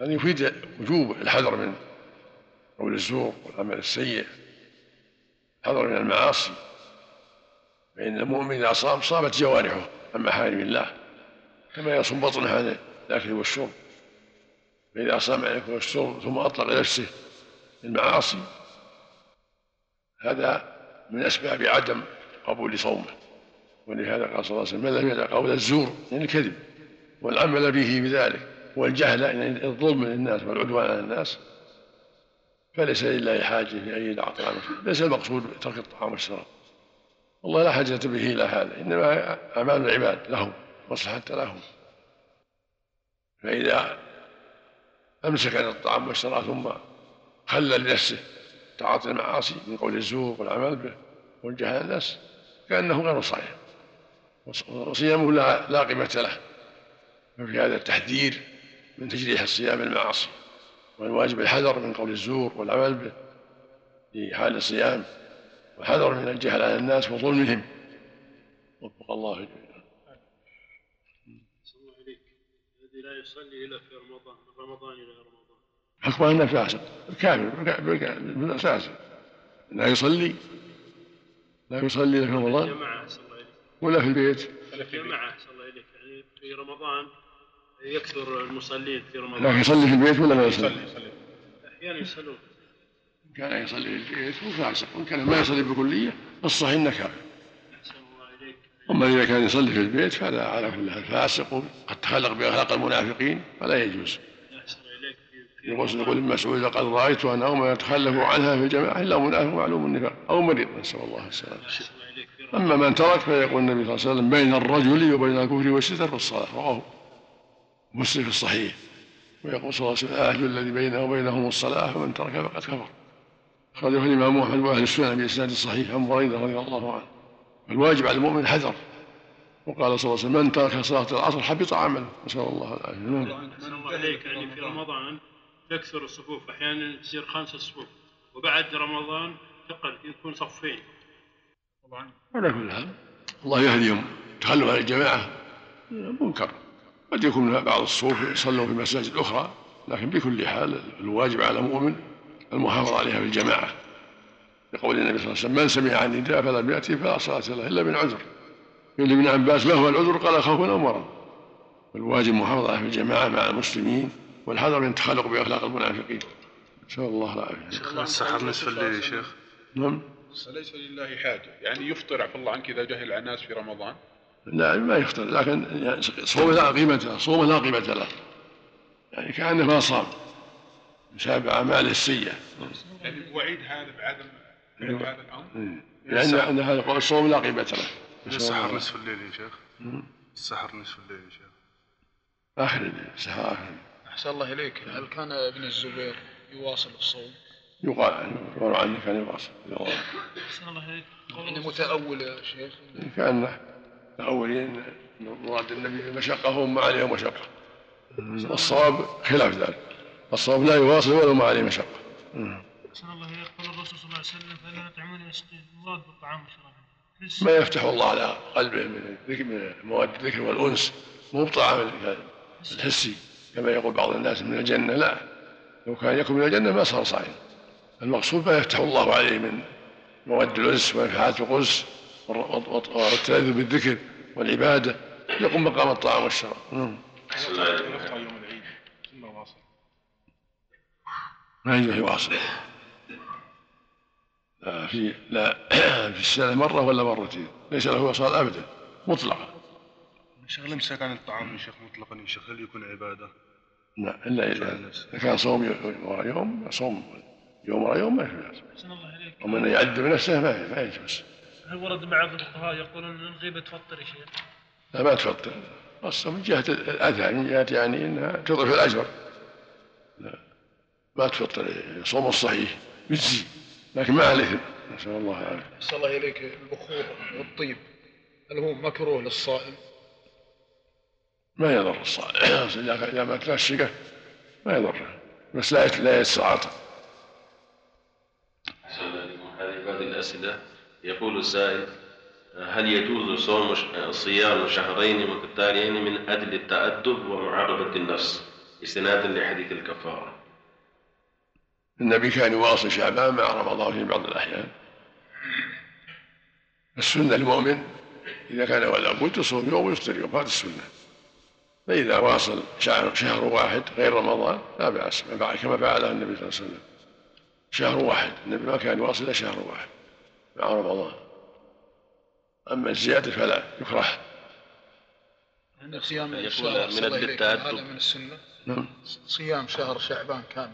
هذا 0.00 0.12
يفيد 0.12 0.54
وجوب 0.80 1.16
الحذر 1.22 1.56
من 1.56 1.74
قول 2.78 2.94
الزور 2.94 3.34
والعمل 3.44 3.78
السيء 3.78 4.26
الحذر 5.60 5.88
من 5.88 5.96
المعاصي 5.96 6.52
فإن 7.96 8.16
المؤمن 8.20 8.56
إذا 8.56 8.72
صام 8.72 9.00
صامت 9.00 9.36
جوارحه 9.36 9.88
عن 10.14 10.20
محارم 10.22 10.60
الله 10.60 10.94
كما 11.74 11.96
يصوم 11.96 12.20
بطنه 12.20 12.50
عن 12.50 12.76
الأكل 13.10 13.32
والشرب 13.32 13.70
فإذا 14.94 15.18
صام 15.18 15.44
عن 15.44 15.52
الأكل 15.52 15.72
والشرب 15.72 16.20
ثم 16.20 16.38
أطلق 16.38 16.78
نفسه 16.78 17.06
المعاصي. 17.84 18.38
هذا 20.20 20.76
من 21.10 21.22
أسباب 21.22 21.62
عدم 21.62 22.02
قبول 22.46 22.78
صومه. 22.78 23.18
ولهذا 23.86 24.26
قال 24.26 24.44
صلى 24.44 24.50
الله 24.50 24.68
عليه 24.68 24.78
وسلم 24.78 24.84
من 24.84 24.94
لم 24.94 25.08
يدع 25.08 25.26
قول 25.26 25.50
الزور 25.50 25.92
يعني 26.12 26.24
الكذب 26.24 26.52
والعمل 27.22 27.72
به 27.72 28.00
بذلك 28.00 28.48
والجهل 28.76 29.22
يعني 29.22 29.64
الظلم 29.64 30.04
للناس 30.04 30.42
والعدوان 30.42 30.90
على 30.90 31.00
الناس 31.00 31.38
فليس 32.74 33.04
لله 33.04 33.42
حاجة 33.42 33.66
في 33.66 33.96
أن 33.96 34.10
يدع 34.10 34.28
طعامه 34.28 34.60
ليس 34.84 35.02
المقصود 35.02 35.42
ترك 35.60 35.78
الطعام 35.78 36.12
والشراب. 36.12 36.46
والله 37.42 37.62
لا 37.62 37.72
حاجة 37.72 38.08
به 38.08 38.32
إلى 38.32 38.42
هذا 38.42 38.80
إنما 38.80 39.38
أعمال 39.56 39.76
العباد 39.76 40.30
لهم 40.30 40.52
مصلحة 40.90 41.22
لهم. 41.30 41.60
فإذا 43.42 43.98
أمسك 45.24 45.56
عن 45.56 45.68
الطعام 45.68 46.08
والشراب 46.08 46.44
ثم 46.44 46.68
خلى 47.48 47.78
لنفسه 47.78 48.18
تعاطي 48.78 49.10
المعاصي 49.10 49.54
من 49.66 49.76
قول 49.76 49.96
الزور 49.96 50.36
والعمل 50.38 50.76
به 50.76 50.94
والجهل 51.42 51.80
الناس 51.80 52.18
كأنه 52.68 53.02
غير 53.02 53.20
صائم 53.20 53.58
وصيامه 54.68 55.32
لا, 55.32 55.82
قيمة 55.82 56.10
له. 56.14 56.40
ففي 57.38 57.60
هذا 57.60 57.76
التحذير 57.76 58.42
من 58.98 59.08
تجريح 59.08 59.40
الصيام 59.40 59.82
المعاصي 59.82 60.28
والواجب 60.98 61.40
الحذر 61.40 61.78
من 61.78 61.92
قول 61.92 62.10
الزور 62.10 62.52
والعمل 62.56 62.94
به 62.94 63.12
في 64.12 64.34
حال 64.34 64.56
الصيام 64.56 65.04
والحذر 65.78 66.14
من 66.14 66.28
الجهل 66.28 66.62
على 66.62 66.76
الناس 66.76 67.10
وظلمهم. 67.10 67.62
وفق 68.80 69.10
الله 69.10 69.34
جميعا. 69.34 69.82
الذي 72.82 73.02
لا 73.02 73.20
يصلي 73.20 73.64
إلا 73.64 73.78
في 73.78 73.94
رمضان 73.94 74.36
من 74.36 74.64
رمضان 74.64 74.92
إلى 74.92 75.02
رمضان. 75.02 75.37
حكم 76.00 76.24
أنه 76.24 76.46
فاسق 76.46 76.80
الكافر 77.08 78.58
فاسق 78.58 78.92
لا 79.72 79.86
يصلي 79.86 80.34
لا 81.70 81.84
يصلي 81.84 82.26
في 82.26 82.32
رمضان. 82.32 82.76
ولا 83.80 84.00
في 84.00 84.06
البيت. 84.06 84.50
الله 84.72 84.84
يعني 84.84 86.24
في 86.40 86.52
رمضان 86.52 87.06
يكثر 87.84 88.44
المصلين 88.44 89.02
في 89.12 89.18
رمضان. 89.18 89.42
لكن 89.42 89.60
يصلي 89.60 89.86
في 89.86 89.94
البيت 89.94 90.18
ولا 90.18 90.34
ما 90.34 90.46
يصلي؟ 90.46 90.72
أحيانا 91.78 91.98
يصلون. 91.98 92.36
كان 93.36 93.62
يصلي 93.62 93.98
في 93.98 94.14
البيت 94.14 94.44
هو 94.44 94.50
فاسق 94.50 94.88
وإن 94.96 95.04
كان 95.04 95.26
ما 95.26 95.40
يصلي 95.40 95.62
بكلية 95.62 96.12
الصحيح 96.44 96.74
إنه 96.74 96.90
كافر. 96.90 97.10
أما 98.90 99.06
إذا 99.06 99.24
كان 99.24 99.44
يصلي 99.44 99.72
في 99.72 99.80
البيت 99.80 100.12
فهذا 100.12 100.44
على 100.44 100.70
كل 100.70 100.90
حال 100.90 101.04
فاسق 101.04 101.62
قد 101.86 102.00
تخلق 102.00 102.32
بأخلاق 102.32 102.72
المنافقين 102.72 103.42
فلا 103.60 103.84
يجوز. 103.84 104.18
في 105.76 105.98
يقول 105.98 106.16
ابن 106.16 106.28
مسعود 106.28 106.58
لقد 106.58 106.84
رأيت 106.84 107.24
أن 107.24 107.42
اوما 107.42 107.72
يتخلف 107.72 108.16
عنها 108.16 108.56
في 108.56 108.62
الجماعه 108.62 109.00
الا 109.00 109.18
منافق 109.18 109.54
معلوم 109.54 109.86
النفاق 109.86 110.12
أو 110.30 110.42
مريض 110.42 110.68
نسأل 110.80 111.00
الله 111.00 111.28
السلامة. 111.28 111.60
أما 112.54 112.76
من 112.76 112.94
ترك 112.94 113.20
فيقول 113.20 113.62
النبي 113.62 113.84
صلى 113.84 113.94
الله 113.94 114.08
عليه 114.08 114.10
وسلم 114.10 114.30
بين 114.30 114.54
الرجل 114.54 115.14
وبين 115.14 115.38
الكفر 115.38 115.68
والستر 115.68 116.08
في 116.08 116.14
الصلاة 116.14 116.46
رواه 116.54 116.82
مسلم 117.94 118.22
في 118.22 118.28
الصحيح. 118.28 118.74
ويقول 119.44 119.74
صلى 119.74 119.86
الله 119.86 119.98
عليه 119.98 120.08
وسلم 120.08 120.12
أهل 120.12 120.44
الذي 120.44 120.70
بينه 120.70 121.04
وبينهم 121.04 121.48
الصلاة 121.48 121.92
فمن 121.92 122.14
ترك 122.14 122.32
فقد 122.32 122.60
كفر. 122.60 122.86
أخرجه 123.76 124.04
الإمام 124.04 124.38
أحمد 124.38 124.58
وأهل 124.58 124.82
السنة 124.82 125.14
بإسناد 125.14 125.50
صحيح 125.50 125.90
عن 125.90 126.08
بريدة 126.08 126.40
رضي 126.40 126.58
الله 126.58 126.92
عنه. 126.92 127.06
الواجب 127.70 128.06
على 128.06 128.16
المؤمن 128.16 128.46
حذر 128.46 128.74
وقال 129.66 130.00
صلى 130.00 130.10
الله 130.10 130.24
عليه 130.24 130.28
وسلم 130.28 130.32
من 130.32 130.52
ترك 130.52 130.80
صلاة 130.80 131.06
العصر 131.12 131.40
حبط 131.40 131.72
عمله. 131.74 132.08
نسأل 132.26 132.40
الله 132.40 132.74
العافية. 132.74 133.00
نعم 133.00 133.86
عليك 133.86 134.24
يعني 134.26 134.46
في 134.54 134.60
رمضان. 134.60 135.18
تكثر 135.70 136.04
الصفوف 136.04 136.50
أحيانا 136.50 136.96
تصير 136.96 137.26
خمسة 137.26 137.58
صفوف 137.58 137.86
وبعد 138.34 138.74
رمضان 138.74 139.34
تقل 139.68 139.96
يكون 140.04 140.34
صفين. 140.34 140.78
طبعا. 141.88 142.10
على 142.34 142.52
كل 142.52 142.72
حال 142.72 142.88
الله 143.44 143.62
يهديهم 143.62 144.04
تخلوا 144.40 144.72
عن 144.72 144.78
الجماعة. 144.78 145.30
منكر. 146.20 146.50
قد 147.12 147.24
يكون 147.24 147.60
بعض 147.60 147.80
الصفوف 147.80 148.22
يصلون 148.22 148.66
في 148.66 148.72
مساجد 148.72 149.16
أخرى 149.16 149.50
لكن 149.88 150.10
بكل 150.10 150.46
حال 150.46 150.80
الواجب 151.00 151.40
على 151.40 151.58
المؤمن 151.58 151.96
المحافظة 152.52 152.98
عليها 152.98 153.18
في 153.18 153.24
الجماعة. 153.24 153.74
لقول 154.72 154.98
النبي 154.98 155.18
صلى 155.18 155.26
الله 155.26 155.38
عليه 155.38 155.40
وسلم 155.40 155.54
من 155.54 155.68
سمع 155.68 155.96
عن 155.96 156.16
نداء 156.16 156.42
فلم 156.42 156.70
يأتي 156.70 156.96
فلا 156.96 157.18
صلاة 157.18 157.56
له 157.56 157.66
إلا 157.66 157.82
من 157.82 157.94
عذر. 157.94 158.18
يقول 158.98 159.12
ابن 159.12 159.26
عباس 159.26 159.66
ما 159.66 159.74
هو 159.74 159.88
العذر؟ 159.88 160.16
قال 160.16 160.42
خوف 160.42 160.60
أو 160.60 160.78
مرض 160.78 161.04
الواجب 161.94 162.34
محافظة 162.34 162.76
في 162.78 162.82
الجماعة 162.82 163.28
مع 163.28 163.50
المسلمين 163.50 164.10
والحذر 164.48 164.80
من 164.80 164.88
التخلق 164.88 165.26
بأخلاق 165.26 165.64
المنافقين. 165.64 166.18
نسأل 166.88 167.04
الله 167.04 167.34
العافية. 167.34 167.70
شيخ 167.70 167.96
السحر 167.96 168.44
نصف 168.44 168.68
الليل 168.68 168.94
يا 168.94 169.00
شيخ. 169.00 169.34
نعم. 169.74 170.02
ليس 170.48 170.74
لله 170.74 171.16
حاجة. 171.16 171.58
يعني 171.60 171.88
يفطر 171.88 172.22
عفى 172.22 172.34
الله 172.34 172.52
عنك 172.52 172.70
إذا 172.70 172.84
جهل 172.84 173.12
الناس 173.12 173.40
في 173.40 173.52
رمضان؟ 173.52 173.96
لا 174.46 174.76
ما 174.76 174.96
يفطر 174.96 175.24
لكن 175.24 175.66
يعني 175.82 176.02
صومه 176.02 176.52
لا 176.52 176.70
قيمة 176.70 176.96
له 176.96 177.18
صومه 177.18 177.46
لا 177.46 177.58
قيمة 177.58 177.78
له. 177.94 178.06
يعني 179.12 179.32
كأنه 179.32 179.64
ما 179.64 179.80
صام 179.80 180.06
بسبب 181.16 181.46
أعماله 181.46 181.90
السيئة. 181.90 182.34
يعني 183.02 183.32
وعيد 183.32 183.60
هذا 183.60 183.96
بعدم 183.98 184.26
بعد 184.80 185.02
هذا 185.02 185.22
الأمر؟ 185.22 185.82
لأن 186.04 186.34
عند 186.34 186.60
هذا 186.60 186.96
الصوم 186.96 187.30
لا 187.30 187.38
قيمة 187.38 187.62
له. 187.72 187.88
السحر 188.26 188.74
نصف 188.74 188.96
الليل 188.96 189.18
يا 189.22 189.30
شيخ. 189.30 189.58
السحر 190.34 190.76
نصف 190.76 190.98
الليل 190.98 191.24
يا 191.24 191.30
شيخ. 191.30 191.48
آخر 192.58 192.80
الليل 192.80 193.04
السحر 193.14 193.40
آخر 193.40 193.62
الليل. 193.62 193.87
أحسن 194.18 194.30
الله 194.30 194.52
إليك. 194.52 194.82
هل 194.88 195.06
كان 195.06 195.32
ابن 195.32 195.64
الزبير 195.64 196.14
يواصل 196.52 196.90
الصوم؟ 196.98 197.30
يقال. 197.84 198.14
عنه 198.14 198.36
يقال 198.56 198.76
عنه 198.76 198.98
كان 199.04 199.16
يواصل. 199.16 199.50
أحسن 200.46 200.68
الله 200.68 200.90
إليك. 200.90 201.04
يعني 201.30 201.60
متأول 201.60 202.20
يا 202.20 202.42
شيخ؟ 202.42 202.72
كأنه 203.16 203.60
الأولين 204.20 204.84
مراد 205.20 205.72
النبي 205.72 206.08
المشقة 206.08 206.48
هم 206.48 206.78
عليهم 206.78 207.12
مشقة. 207.12 207.40
والصواب 208.18 209.06
خلاف 209.24 209.54
ذلك. 209.54 209.78
الصواب 210.32 210.64
لا 210.64 210.74
يواصل 210.74 211.12
ولو 211.12 211.34
ما 211.34 211.44
عليه 211.44 211.62
مشقة. 211.62 211.96
أحسن 212.90 213.10
الله 213.10 213.26
إليك. 213.26 213.48
قال 213.58 213.66
الرسول 213.66 213.98
صلى 213.98 214.04
الله 214.04 214.18
عليه 214.18 214.20
وسلم 214.20 214.56
فلا 214.56 214.86
يطعمون 214.86 215.28
يسقين 215.28 215.64
المراد 215.74 216.02
بالطعام 216.06 216.44
والشراب 216.44 216.72
ما 217.42 217.50
يفتح 217.50 217.82
الله 217.82 218.10
على 218.10 218.36
قلبه 218.54 218.82
من 218.82 219.16
الذكر 219.28 219.44
من 219.44 219.74
مواد 219.84 220.14
الذكر 220.14 220.40
والأنس. 220.40 220.92
مو 221.32 221.44
بطعام 221.44 221.90
الحسي. 222.72 223.14
كما 223.56 223.70
يقول 223.70 223.94
بعض 223.94 224.10
الناس 224.10 224.42
من 224.42 224.58
الجنة 224.58 224.94
لا. 224.94 225.18
لو 225.86 225.96
كان 225.96 226.18
يكون 226.18 226.36
من 226.36 226.42
الجنة 226.42 226.72
ما 226.72 226.84
صار 226.84 227.04
صائم 227.04 227.32
المقصود 228.02 228.46
ما 228.46 228.58
يفتح 228.58 228.78
الله 228.78 229.14
عليه 229.14 229.38
من 229.38 229.60
مواد 230.26 230.58
الأنس 230.58 230.94
ونفحات 230.96 231.40
القدس 231.40 231.84
والتلذذ 232.28 233.52
بالذكر 233.52 233.96
والعبادة 234.36 234.96
يقوم 235.40 235.64
مقام 235.64 235.90
الطعام 235.90 236.24
والشراب. 236.24 236.56
واصل 239.22 239.58
ما 241.64 241.76
يجوز 241.76 241.94
يواصل. 241.94 242.32
لا 244.62 244.86
في 244.86 245.14
لا 245.30 245.54
في 246.12 246.20
السنة 246.20 246.54
مرة 246.54 246.80
ولا 246.80 247.02
مرتين. 247.02 247.48
ليس 247.72 247.86
له 247.86 248.02
وصال 248.02 248.34
أبدا 248.34 248.62
مطلقا. 249.06 249.47
شيخ 250.48 250.64
الامساك 250.64 251.02
عن 251.02 251.12
الطعام 251.12 251.52
يا 251.52 251.58
شيخ 251.58 251.74
مطلقا 251.84 252.16
يا 252.16 252.26
شيخ 252.26 252.50
هل 252.50 252.60
يكون 252.60 252.84
عبادة؟ 252.84 253.28
لا 253.98 254.26
إلا 254.26 254.52
إذا 254.52 254.90
إذا 255.12 255.18
كان 255.18 255.36
صوم 255.36 255.64
يوم 255.64 256.06
ورا 256.06 256.24
يوم 256.24 256.70
صوم 256.70 257.22
يوم 257.64 257.82
ورا 257.82 257.98
يوم 257.98 258.16
ما 258.16 258.24
في 258.24 258.36
بأس 258.36 258.62
أحسن 258.72 258.92
الله 258.92 259.16
إليك 259.16 259.44
ومن 259.44 259.68
يعد 259.68 260.00
بنفسه 260.00 260.40
ما 260.40 260.68
ما 260.68 260.82
يجوز. 260.82 261.22
هل 261.68 261.76
ورد 261.76 262.00
بعض 262.00 262.32
الفقهاء 262.32 262.74
يقولون 262.74 263.10
أن 263.10 263.26
الغيبة 263.26 263.60
تفطر 263.60 264.00
يا 264.00 264.04
شيخ؟ 264.04 264.26
لا 264.94 265.02
ما 265.02 265.14
تفطر. 265.14 265.52
أصلا 266.02 266.32
من 266.32 266.42
جهة 266.42 266.64
الاذى 266.68 267.34
من 267.34 267.48
جهة 267.48 267.66
يعني 267.70 268.04
إنها 268.04 268.32
تضعف 268.32 268.74
الأجر. 268.74 269.06
لا 270.18 270.38
ما 271.16 271.28
تفطر 271.28 271.66
الصوم 271.96 272.26
الصحيح 272.26 272.78
يجزي. 273.10 273.44
لكن 273.94 274.12
ما 274.12 274.24
عليه. 274.24 274.60
نسأل 274.94 275.10
الله 275.10 275.40
العافية. 275.40 275.76
أحسن 275.76 275.96
الله 275.96 276.16
إليك 276.16 276.42
البخور 276.62 277.04
والطيب. 277.38 277.76
هل 278.50 278.58
هو 278.58 278.74
مكروه 278.74 279.22
للصائم؟ 279.22 279.74
ما 281.58 281.74
يضر 281.74 282.00
الصائم. 282.00 282.42
إذا 282.84 283.08
إذا 283.08 283.24
ما 283.24 283.36
تلشقه 283.36 283.90
ما 284.66 284.76
يضره 284.76 285.20
بس 285.54 285.72
لا 285.72 285.86
لا 285.86 286.20
يتساعط. 286.20 286.60
هذه 289.58 289.84
بعض 289.86 290.02
الأسئلة. 290.02 290.58
يقول 291.04 291.38
السائل 291.38 291.86
هل 292.56 292.92
يجوز 292.92 293.40
صوم 293.40 293.74
صيام 294.10 294.68
شهرين 294.68 295.30
متتاليين 295.30 296.04
من 296.04 296.30
أجل 296.30 296.54
التأدب 296.54 297.28
ومعاقبة 297.28 297.96
النفس 297.96 298.44
استنادا 298.82 299.28
لحديث 299.28 299.72
الكفارة؟ 299.72 300.34
النبي 302.00 302.30
كان 302.30 302.52
يواصل 302.52 302.90
شعبان 302.90 303.34
مع 303.34 303.52
رمضان 303.52 303.92
في 303.92 304.04
بعض 304.04 304.24
الأحيان. 304.24 304.68
السنة 306.98 307.34
المؤمن 307.34 307.82
إذا 308.50 308.66
كان 308.66 308.84
ولا 308.84 309.12
بد 309.12 309.38
يصوم 309.38 309.68
يوم 309.68 309.86
ويفطر 309.86 310.16
يوم 310.16 310.36
هذه 310.36 310.42
السنة. 310.42 310.82
فإذا 311.88 312.18
واصل 312.18 312.62
شهر, 312.78 313.14
شهر 313.14 313.44
واحد 313.44 313.82
غير 313.96 314.12
رمضان 314.12 314.58
لا 314.78 314.88
بأس 314.88 315.22
كما 315.62 315.76
فعله 315.76 316.10
النبي 316.10 316.36
صلى 316.36 316.48
الله 316.48 316.54
عليه 316.58 316.66
وسلم. 316.66 316.78
شهر 317.70 318.04
واحد 318.04 318.32
النبي 318.46 318.66
ما 318.66 318.76
كان 318.76 318.98
يواصل 318.98 319.24
إلا 319.24 319.32
شهر 319.32 319.58
واحد 319.58 319.88
مع 320.56 320.66
رمضان. 320.66 321.12
أما 322.72 322.90
الزيادة 322.90 323.30
فلا 323.30 323.62
يكره. 323.80 324.06
يعني 325.80 326.00
صيام 326.00 326.30
من 326.30 326.36
التأدب. 326.36 327.60
هذا 327.60 327.72
من 327.72 327.96
السنة؟ 327.96 328.38
نعم. 328.66 328.86
صيام 329.26 329.68
شهر 329.68 329.98
شعبان 329.98 330.42
كامل. 330.54 330.72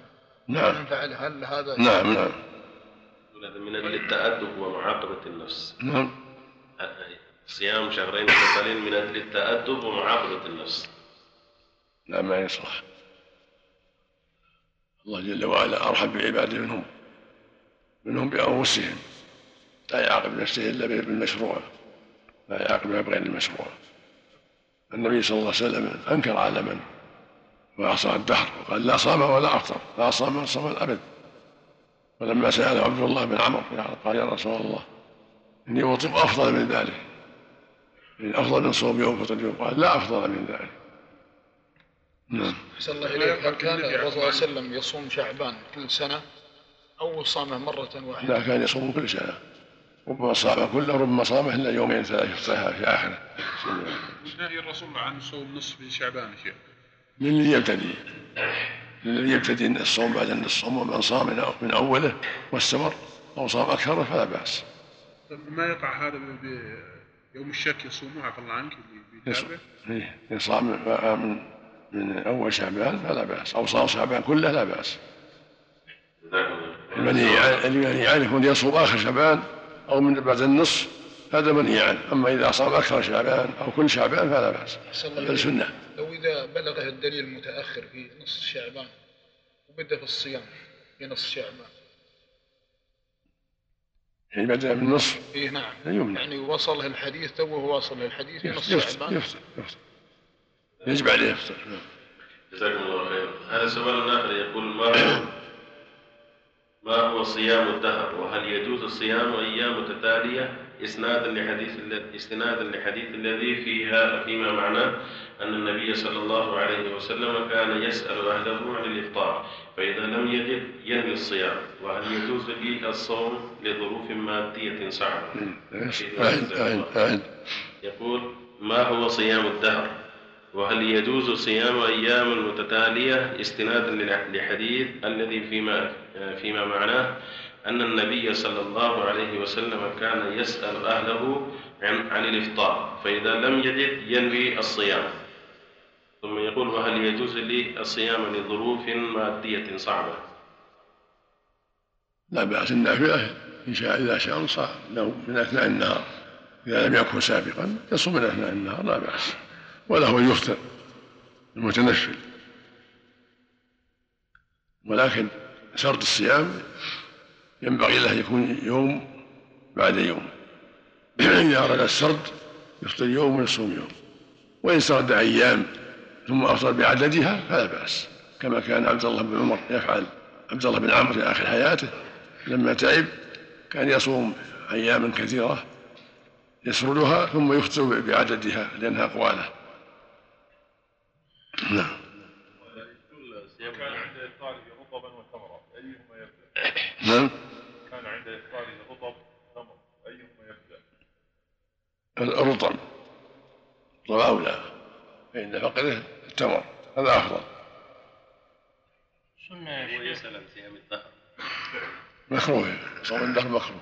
نعم. 0.49 0.75
من 0.75 0.85
فعل 0.85 1.13
هل 1.13 1.45
هذا؟ 1.45 1.77
نعم 1.79 2.15
نعم. 2.15 2.33
هذا 3.45 3.59
من 3.59 3.77
التأدب 3.77 4.59
ومعاقبة 4.59 5.27
النفس. 5.27 5.75
نعم. 5.83 6.11
صيام 7.47 7.91
شهرين 7.91 8.25
متتاليين 8.25 8.85
من 8.85 8.95
أجل 8.95 9.17
التأدب 9.17 9.85
ومعاقبة 9.85 10.47
النفس. 10.47 10.89
لا 12.09 12.23
ما 12.23 12.39
يصلح. 12.39 12.83
الله 15.07 15.21
جل 15.21 15.45
وعلا 15.45 15.89
أرحم 15.89 16.07
بعباده 16.07 16.59
منهم 16.59 16.83
منهم 18.05 18.31
بأنفسهم. 18.31 18.97
لا 19.91 20.07
يعاقب 20.07 20.41
نفسه 20.41 20.71
إلا 20.71 20.87
بالمشروع. 20.87 21.57
لا 22.49 22.63
يعاقبها 22.63 23.01
بغير 23.01 23.23
المشروع. 23.23 23.67
النبي 24.95 25.23
صلى 25.23 25.39
الله 25.39 25.53
عليه 25.55 25.57
وسلم 25.57 26.01
أنكر 26.11 26.37
على 26.37 26.63
من 26.63 26.81
وعصى 27.79 28.15
الدهر 28.15 28.49
وقال 28.61 28.87
لا 28.87 28.97
صام 28.97 29.23
ولا 29.23 29.57
أفطر 29.57 29.81
لا 29.99 30.11
صام 30.11 30.37
ولا 30.37 30.47
صام 30.47 30.67
الأبد. 30.67 30.99
ولما 32.21 32.51
سأله 32.51 32.85
عبد 32.85 33.01
الله 33.01 33.25
بن 33.25 33.41
عمرو 33.41 33.61
قال 34.05 34.17
يا 34.17 34.25
رسول 34.25 34.61
الله 34.61 34.83
إني 35.69 35.95
أطيق 35.95 36.17
أفضل 36.17 36.53
من 36.53 36.69
ذلك. 36.69 37.01
أفضل 38.21 38.63
من 38.63 38.73
صوم 38.73 39.01
يوم 39.01 39.25
فطر 39.25 39.41
يوم 39.41 39.57
قال 39.61 39.81
لا 39.81 39.97
أفضل 39.97 40.31
من 40.31 40.47
ذلك. 40.49 40.84
نعم. 42.29 42.55
أحسن 42.75 42.93
الله 42.93 43.07
إليك. 43.15 43.47
هل 43.47 43.55
كان 43.55 43.79
الرسول 43.79 44.13
صلى 44.13 44.15
الله 44.15 44.25
عليه 44.25 44.29
وسلم 44.37 44.75
يصوم 44.75 45.11
شعبان 45.11 45.55
كل 45.75 45.91
سنة 45.91 46.23
أو 47.01 47.25
صامه 47.25 47.59
مرة 47.59 48.05
واحدة؟ 48.05 48.39
لا 48.39 48.47
كان 48.47 48.63
يصوم 48.63 48.93
كل 48.93 49.09
سنة. 49.09 49.39
ربما 50.09 50.33
صام 50.33 50.73
كله 50.73 50.97
ربما 50.97 51.25
صامه 51.25 51.55
إلا 51.55 51.71
يومين 51.71 52.03
ثلاثة 52.03 52.73
في 52.73 52.85
آخره. 52.85 53.19
نهي 54.39 54.59
الرسول 54.59 54.89
عن 54.99 55.21
صوم 55.21 55.55
نصف 55.55 55.77
شعبان 55.89 56.31
يا 56.33 56.37
شيخ؟ 56.45 56.55
للي 57.21 57.53
يبتدي؟ 57.53 57.95
للي 59.05 59.33
يبتدي 59.33 59.67
الصوم 59.67 60.13
بعد 60.13 60.31
الصوم 60.31 60.77
ومن 60.77 61.01
صام 61.01 61.27
من 61.63 61.71
أوله 61.71 62.17
واستمر 62.53 62.95
أو 63.37 63.49
صام 63.49 63.71
أكثر 63.71 64.05
فلا 64.05 64.25
بأس. 64.25 64.65
طيب 65.31 65.53
ما 65.53 65.67
يقع 65.67 66.07
هذا 66.09 66.19
ب- 66.19 66.47
ب- 66.47 66.85
يوم 67.35 67.51
الشك 67.51 67.85
يصوموه 67.85 68.27
عفى 68.27 68.39
الله 68.39 68.53
عنك 68.53 68.73
اللي 68.73 69.23
بيتابع. 69.25 69.57
إيه، 69.91 70.19
إن 70.33 70.39
صام 70.39 70.65
من 70.67 71.54
من 71.95 72.19
أول 72.19 72.53
شعبان 72.53 72.99
فلا 72.99 73.25
بأس 73.25 73.55
أو 73.55 73.67
صام 73.67 73.87
شعبان 73.87 74.23
كله 74.23 74.51
لا 74.51 74.65
بأس. 74.65 74.99
المنهي 76.97 77.39
عن- 77.39 77.65
المنهي 77.73 78.07
عنه 78.07 78.25
يكون 78.25 78.45
يصوم 78.45 78.75
آخر 78.75 78.99
شعبان 78.99 79.43
أو 79.89 80.01
من 80.01 80.15
بعد 80.21 80.41
النصف 80.41 80.89
هذا 81.33 81.53
منهي 81.53 81.81
عنه. 81.81 81.99
أما 82.13 82.33
إذا 82.35 82.51
صام 82.51 82.75
أكثر 82.75 83.03
شعبان 83.03 83.51
أو 83.61 83.71
كل 83.71 83.91
شعبان 83.91 84.29
فلا 84.31 84.51
بأس. 84.51 84.79
بل. 85.07 85.39
سنة. 85.39 85.69
لو 85.97 86.13
إذا 86.13 86.47
بلغه 86.47 86.89
الدليل 86.89 87.27
متأخر 87.29 87.83
في 87.83 88.11
نصف 88.23 88.43
شعبان 88.43 88.87
وبدأ 89.69 89.97
في 89.97 90.03
الصيام 90.03 90.43
في 90.99 91.07
نصف 91.07 91.29
شعبان. 91.29 91.69
يعني 94.33 94.47
بدأ 94.47 94.75
من 94.75 94.83
النصف 94.87 95.19
إيه 95.35 95.51
نعم. 95.51 95.73
يمنع. 95.87 96.21
يعني 96.21 96.39
وصله 96.39 96.87
الحديث 96.87 97.33
توه 97.33 97.53
واصل 97.65 98.03
الحديث 98.03 98.43
في 98.43 98.49
نصف 98.51 98.91
شعبان. 98.93 99.17
يفطر 99.17 99.39
يفطر 99.59 99.77
يجب 100.87 101.09
عليه. 101.09 101.31
يفطر 101.31 101.55
جزاكم 102.53 102.83
الله 102.83 103.09
خير. 103.09 103.29
هذا 103.51 103.67
سؤال 103.67 104.11
آخر 104.11 104.33
يقول 104.33 104.65
ما 104.65 104.85
هو 104.85 105.21
ما 106.83 106.97
هو 106.97 107.23
صيام 107.23 107.69
الدهر؟ 107.69 108.15
وهل 108.15 108.49
يجوز 108.49 108.83
الصيام 108.83 109.35
أيام 109.35 109.83
متتالية؟ 109.83 110.57
إسنادا 110.85 111.31
لحديث 111.33 111.71
استنادا 112.15 112.63
لحديث 112.63 113.05
الذي 113.15 113.65
فيها 113.65 114.23
فيما 114.23 114.53
معناه 114.53 114.95
أن 115.43 115.55
النبي 115.55 115.95
صلى 115.95 116.19
الله 116.19 116.59
عليه 116.59 116.95
وسلم 116.95 117.49
كان 117.49 117.83
يسأل 117.83 118.29
أهله 118.29 118.77
عن 118.77 118.85
الإفطار 118.85 119.47
فإذا 119.77 120.07
لم 120.07 120.33
يجد 120.33 120.63
ينوي 120.85 121.13
الصيام. 121.13 121.57
وهل 121.83 122.13
يجوز 122.13 122.51
لي 122.51 122.89
الصوم 122.89 123.59
لظروف 123.63 124.11
أعد 126.19 126.53
أعد 126.53 126.85
أعد. 126.97 127.21
يقول 127.83 128.35
ما 128.61 128.83
هو 128.83 129.09
صيام 129.09 129.47
الدهر؟ 129.47 130.04
وهل 130.55 130.83
يجوز 130.83 131.31
صيام 131.31 131.83
أيام 131.83 132.49
متتالية 132.49 133.41
استنادا 133.41 133.91
لحديث 134.33 134.89
الذي 135.05 135.41
فيما 135.41 135.93
فيما 136.43 136.65
معناه 136.65 137.17
أن 137.67 137.81
النبي 137.81 138.35
صلى 138.35 138.61
الله 138.61 139.05
عليه 139.05 139.39
وسلم 139.39 139.91
كان 140.01 140.33
يسأل 140.33 140.87
أهله 140.87 141.53
عن, 141.83 142.09
عن 142.11 142.25
الإفطار 142.25 143.01
فإذا 143.05 143.35
لم 143.35 143.59
يجد 143.59 144.03
ينوي 144.07 144.59
الصيام. 144.59 145.05
ثم 146.23 146.39
يقول 146.39 146.69
وهل 146.69 147.05
يجوز 147.05 147.37
لي 147.37 147.81
الصيام 147.81 148.37
لظروف 148.37 148.89
مادية 148.89 149.77
صعبة؟ 149.77 150.15
لا 152.33 152.45
بأس 152.45 152.73
النافلة 152.73 153.31
إن 153.69 153.75
شاء 153.75 154.03
إذا 154.03 154.19
شاء 154.19 154.47
صام. 154.47 154.69
من 155.29 155.37
أثناء 155.37 155.67
النهار 155.67 156.05
إذا 156.67 156.89
لم 156.89 156.95
يكن 156.95 157.21
سابقا 157.21 157.77
يصوم 157.93 158.15
من 158.15 158.25
أثناء 158.25 158.53
النهار 158.53 158.85
لا 158.85 158.99
بأس. 158.99 159.37
وله 159.89 160.19
أن 160.19 160.31
يفطر 160.31 160.57
المتنفل. 161.57 162.15
ولكن 164.87 165.27
سرد 165.77 166.01
الصيام 166.01 166.53
ينبغي 167.63 167.99
له 167.99 168.13
يكون 168.13 168.59
يوم 168.63 169.25
بعد 169.77 169.97
يوم. 169.97 170.27
إذا 171.21 171.59
أراد 171.59 171.81
السرد 171.81 172.21
يفطر 172.83 173.07
يوم 173.07 173.37
ويصوم 173.37 173.73
يوم. 173.73 173.89
وإن 174.63 174.81
سرد 174.81 175.13
أيام 175.13 175.63
ثم 176.29 176.45
أفطر 176.45 176.73
بعددها 176.73 177.41
فلا 177.49 177.67
بأس. 177.67 178.09
كما 178.41 178.61
كان 178.61 178.87
عبد 178.87 179.05
الله 179.05 179.23
بن 179.23 179.39
عمر 179.39 179.59
يفعل. 179.71 180.07
عبد 180.51 180.67
الله 180.67 180.79
بن 180.79 180.91
عمرو 180.91 181.13
في 181.13 181.23
آخر 181.23 181.47
حياته 181.47 181.89
لما 182.47 182.75
تعب 182.75 183.05
كان 183.71 183.89
يصوم 183.89 184.33
أياما 184.73 185.11
كثيرة 185.17 185.65
يسردها 186.67 187.27
ثم 187.27 187.53
يفطر 187.53 188.01
بعددها 188.01 188.71
لأنها 188.79 189.07
قوالة 189.07 189.49
نعم. 191.63 192.05
كان 193.59 193.93
عند 193.93 194.17
إفطاره 194.17 194.63
رطبا 194.81 195.09
وتمرا 195.09 195.61
أيهما 195.77 196.17
يبدأ؟ 196.17 196.81
نعم. 197.07 197.31
كان 197.91 198.07
عند 198.07 198.29
إفطاره 198.29 198.79
رطب 198.91 199.15
تمر 199.55 199.77
أيهما 200.07 200.43
يبدأ؟ 200.43 200.81
الرطب 202.19 202.77
الرطب 204.09 204.21
أولى. 204.21 204.65
فإن 205.35 205.61
فقده 205.61 206.03
التمر. 206.27 206.65
هذا 206.97 207.17
أفضل. 207.17 207.41
سنة 209.49 209.71
يا 209.71 210.17
عن 210.25 210.45
صيام 210.55 210.77
الدهر 210.77 211.11
مكروه 212.31 212.79
صوم 213.03 213.23
الدهر 213.23 213.49
مكروه 213.49 213.81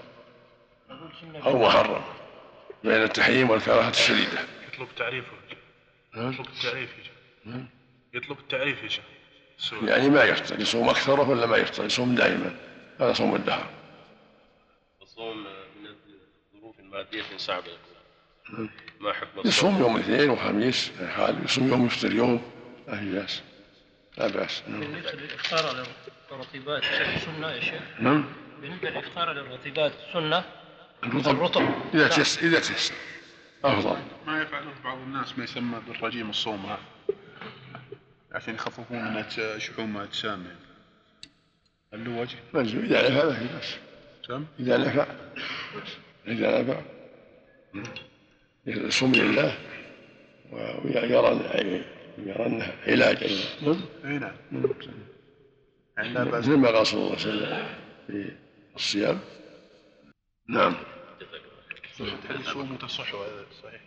أو 1.44 1.58
محرم. 1.58 2.04
بين 2.84 3.02
التحريم 3.02 3.50
والكراهة 3.50 3.90
الشديدة. 3.90 4.40
يطلب 4.68 4.88
تعريفه 4.96 5.32
نعم. 6.14 6.32
يطلب 6.32 6.46
التعريف. 6.46 7.12
يطلب 8.14 8.38
التعريف 8.38 8.82
يا 8.82 8.88
شيخ. 8.88 9.04
يعني 9.82 10.10
ما 10.10 10.24
يفطر 10.24 10.60
يصوم 10.60 10.88
أكثر 10.88 11.20
ولا 11.20 11.46
ما 11.46 11.56
يفطر 11.56 11.84
يصوم 11.84 12.14
دائما. 12.14 12.56
هذا 13.00 13.12
صوم 13.12 13.34
الدهر. 13.34 13.70
الصوم 15.02 15.38
من 15.80 15.86
الظروف 16.54 16.80
المادية 16.80 17.22
صعبة 17.36 17.66
يقول 17.66 18.58
نعم. 18.58 18.70
ما 19.00 19.12
حكم 19.12 19.28
يصوم 19.28 19.48
الصوم 19.48 19.78
يوم 19.80 19.96
الاثنين 19.96 20.30
وخميس 20.30 20.92
حال 21.16 21.44
يصوم 21.44 21.68
يوم 21.68 21.86
يفطر 21.86 22.12
يوم. 22.12 22.42
ما 22.88 22.98
في 22.98 23.12
بأس. 23.12 23.42
لا 24.18 24.26
بأس. 24.26 24.62
نعم. 24.68 24.80
بالنسبة 24.80 25.12
للإفطار 25.12 25.68
على 25.68 25.86
الرطيبات 26.32 26.82
سنة 27.24 27.50
يا 27.50 27.60
شيخ. 27.60 27.82
نعم. 28.00 28.24
بالنسبة 28.60 28.90
للإفطار 28.90 29.28
على 29.28 29.40
الرطيبات 29.40 29.92
سنة؟ 30.12 30.44
الرطب. 31.04 31.30
الرطب. 31.30 31.62
إذا 31.94 32.02
نعم. 32.02 32.08
تيسر 32.08 32.46
إذا 32.46 32.60
تيسر 32.60 32.94
أفضل. 33.64 33.96
ما 34.26 34.42
يفعله 34.42 34.72
بعض 34.84 34.98
الناس 34.98 35.38
ما 35.38 35.44
يسمى 35.44 35.80
بالرجيم 35.88 36.30
الصوم 36.30 36.66
هذا 36.66 36.78
عشان 38.32 38.54
يخففون 38.54 39.14
من 39.14 39.24
شحوم 39.58 39.96
أجسامهم 39.96 40.56
هل 41.92 42.04
له 42.04 42.20
وجه؟ 42.20 42.36
منزل 42.54 42.84
إذا 42.84 43.08
نفع 43.08 43.24
ما 43.24 43.34
في 43.34 43.46
بأس 43.54 43.76
سم؟ 44.26 44.44
إذا 44.60 44.78
نفع 44.78 45.06
إذا 46.26 46.62
نفع 46.62 46.82
يصوم 48.66 49.12
لله 49.12 49.58
ويرى 50.52 51.12
يرى 52.18 52.46
أنه 52.46 52.72
علاج 52.86 53.22
أيضا 53.22 53.44
نعم. 53.62 53.80
اي 54.04 54.18
نعم 54.18 54.34
لا 56.14 56.24
مثل 56.24 56.56
ما 56.56 56.68
قال 56.70 56.86
صلى 56.86 57.00
الله 57.00 57.10
عليه 57.10 57.20
وسلم 57.20 57.66
في 58.06 58.36
الصيام. 58.76 59.20
نعم. 60.48 60.74
حديث 62.28 62.48
صوم 62.48 62.76
تصح 62.76 63.14
هذا 63.14 63.46
صحيح 63.62 63.80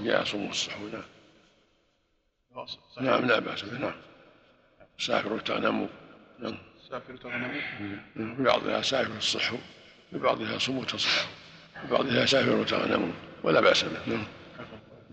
جاء 0.00 0.24
صوم 0.24 0.50
الصحو 0.50 0.88
نعم. 0.88 1.02
صحيح. 2.56 3.02
نعم 3.02 3.24
لا 3.24 3.38
بأس 3.38 3.62
به 3.62 3.78
نعم. 3.78 3.94
سافروا 4.98 5.38
تغنموا 5.38 5.86
نعم. 6.38 6.58
سافر 6.90 7.16
تغنموا 7.16 7.60
في 8.14 8.42
بعضها 8.42 8.82
سافر 8.82 9.16
الصحو 9.16 9.56
في 10.10 10.18
بعضها 10.18 10.58
صوم 10.58 10.84
تصحوا 10.84 11.30
في 11.82 11.86
بعضها 11.90 12.26
سافر 12.26 12.64
تغنموا 12.64 13.12
ولا 13.42 13.60
بأس 13.60 13.84
به. 13.84 13.98
نعم. 14.06 14.24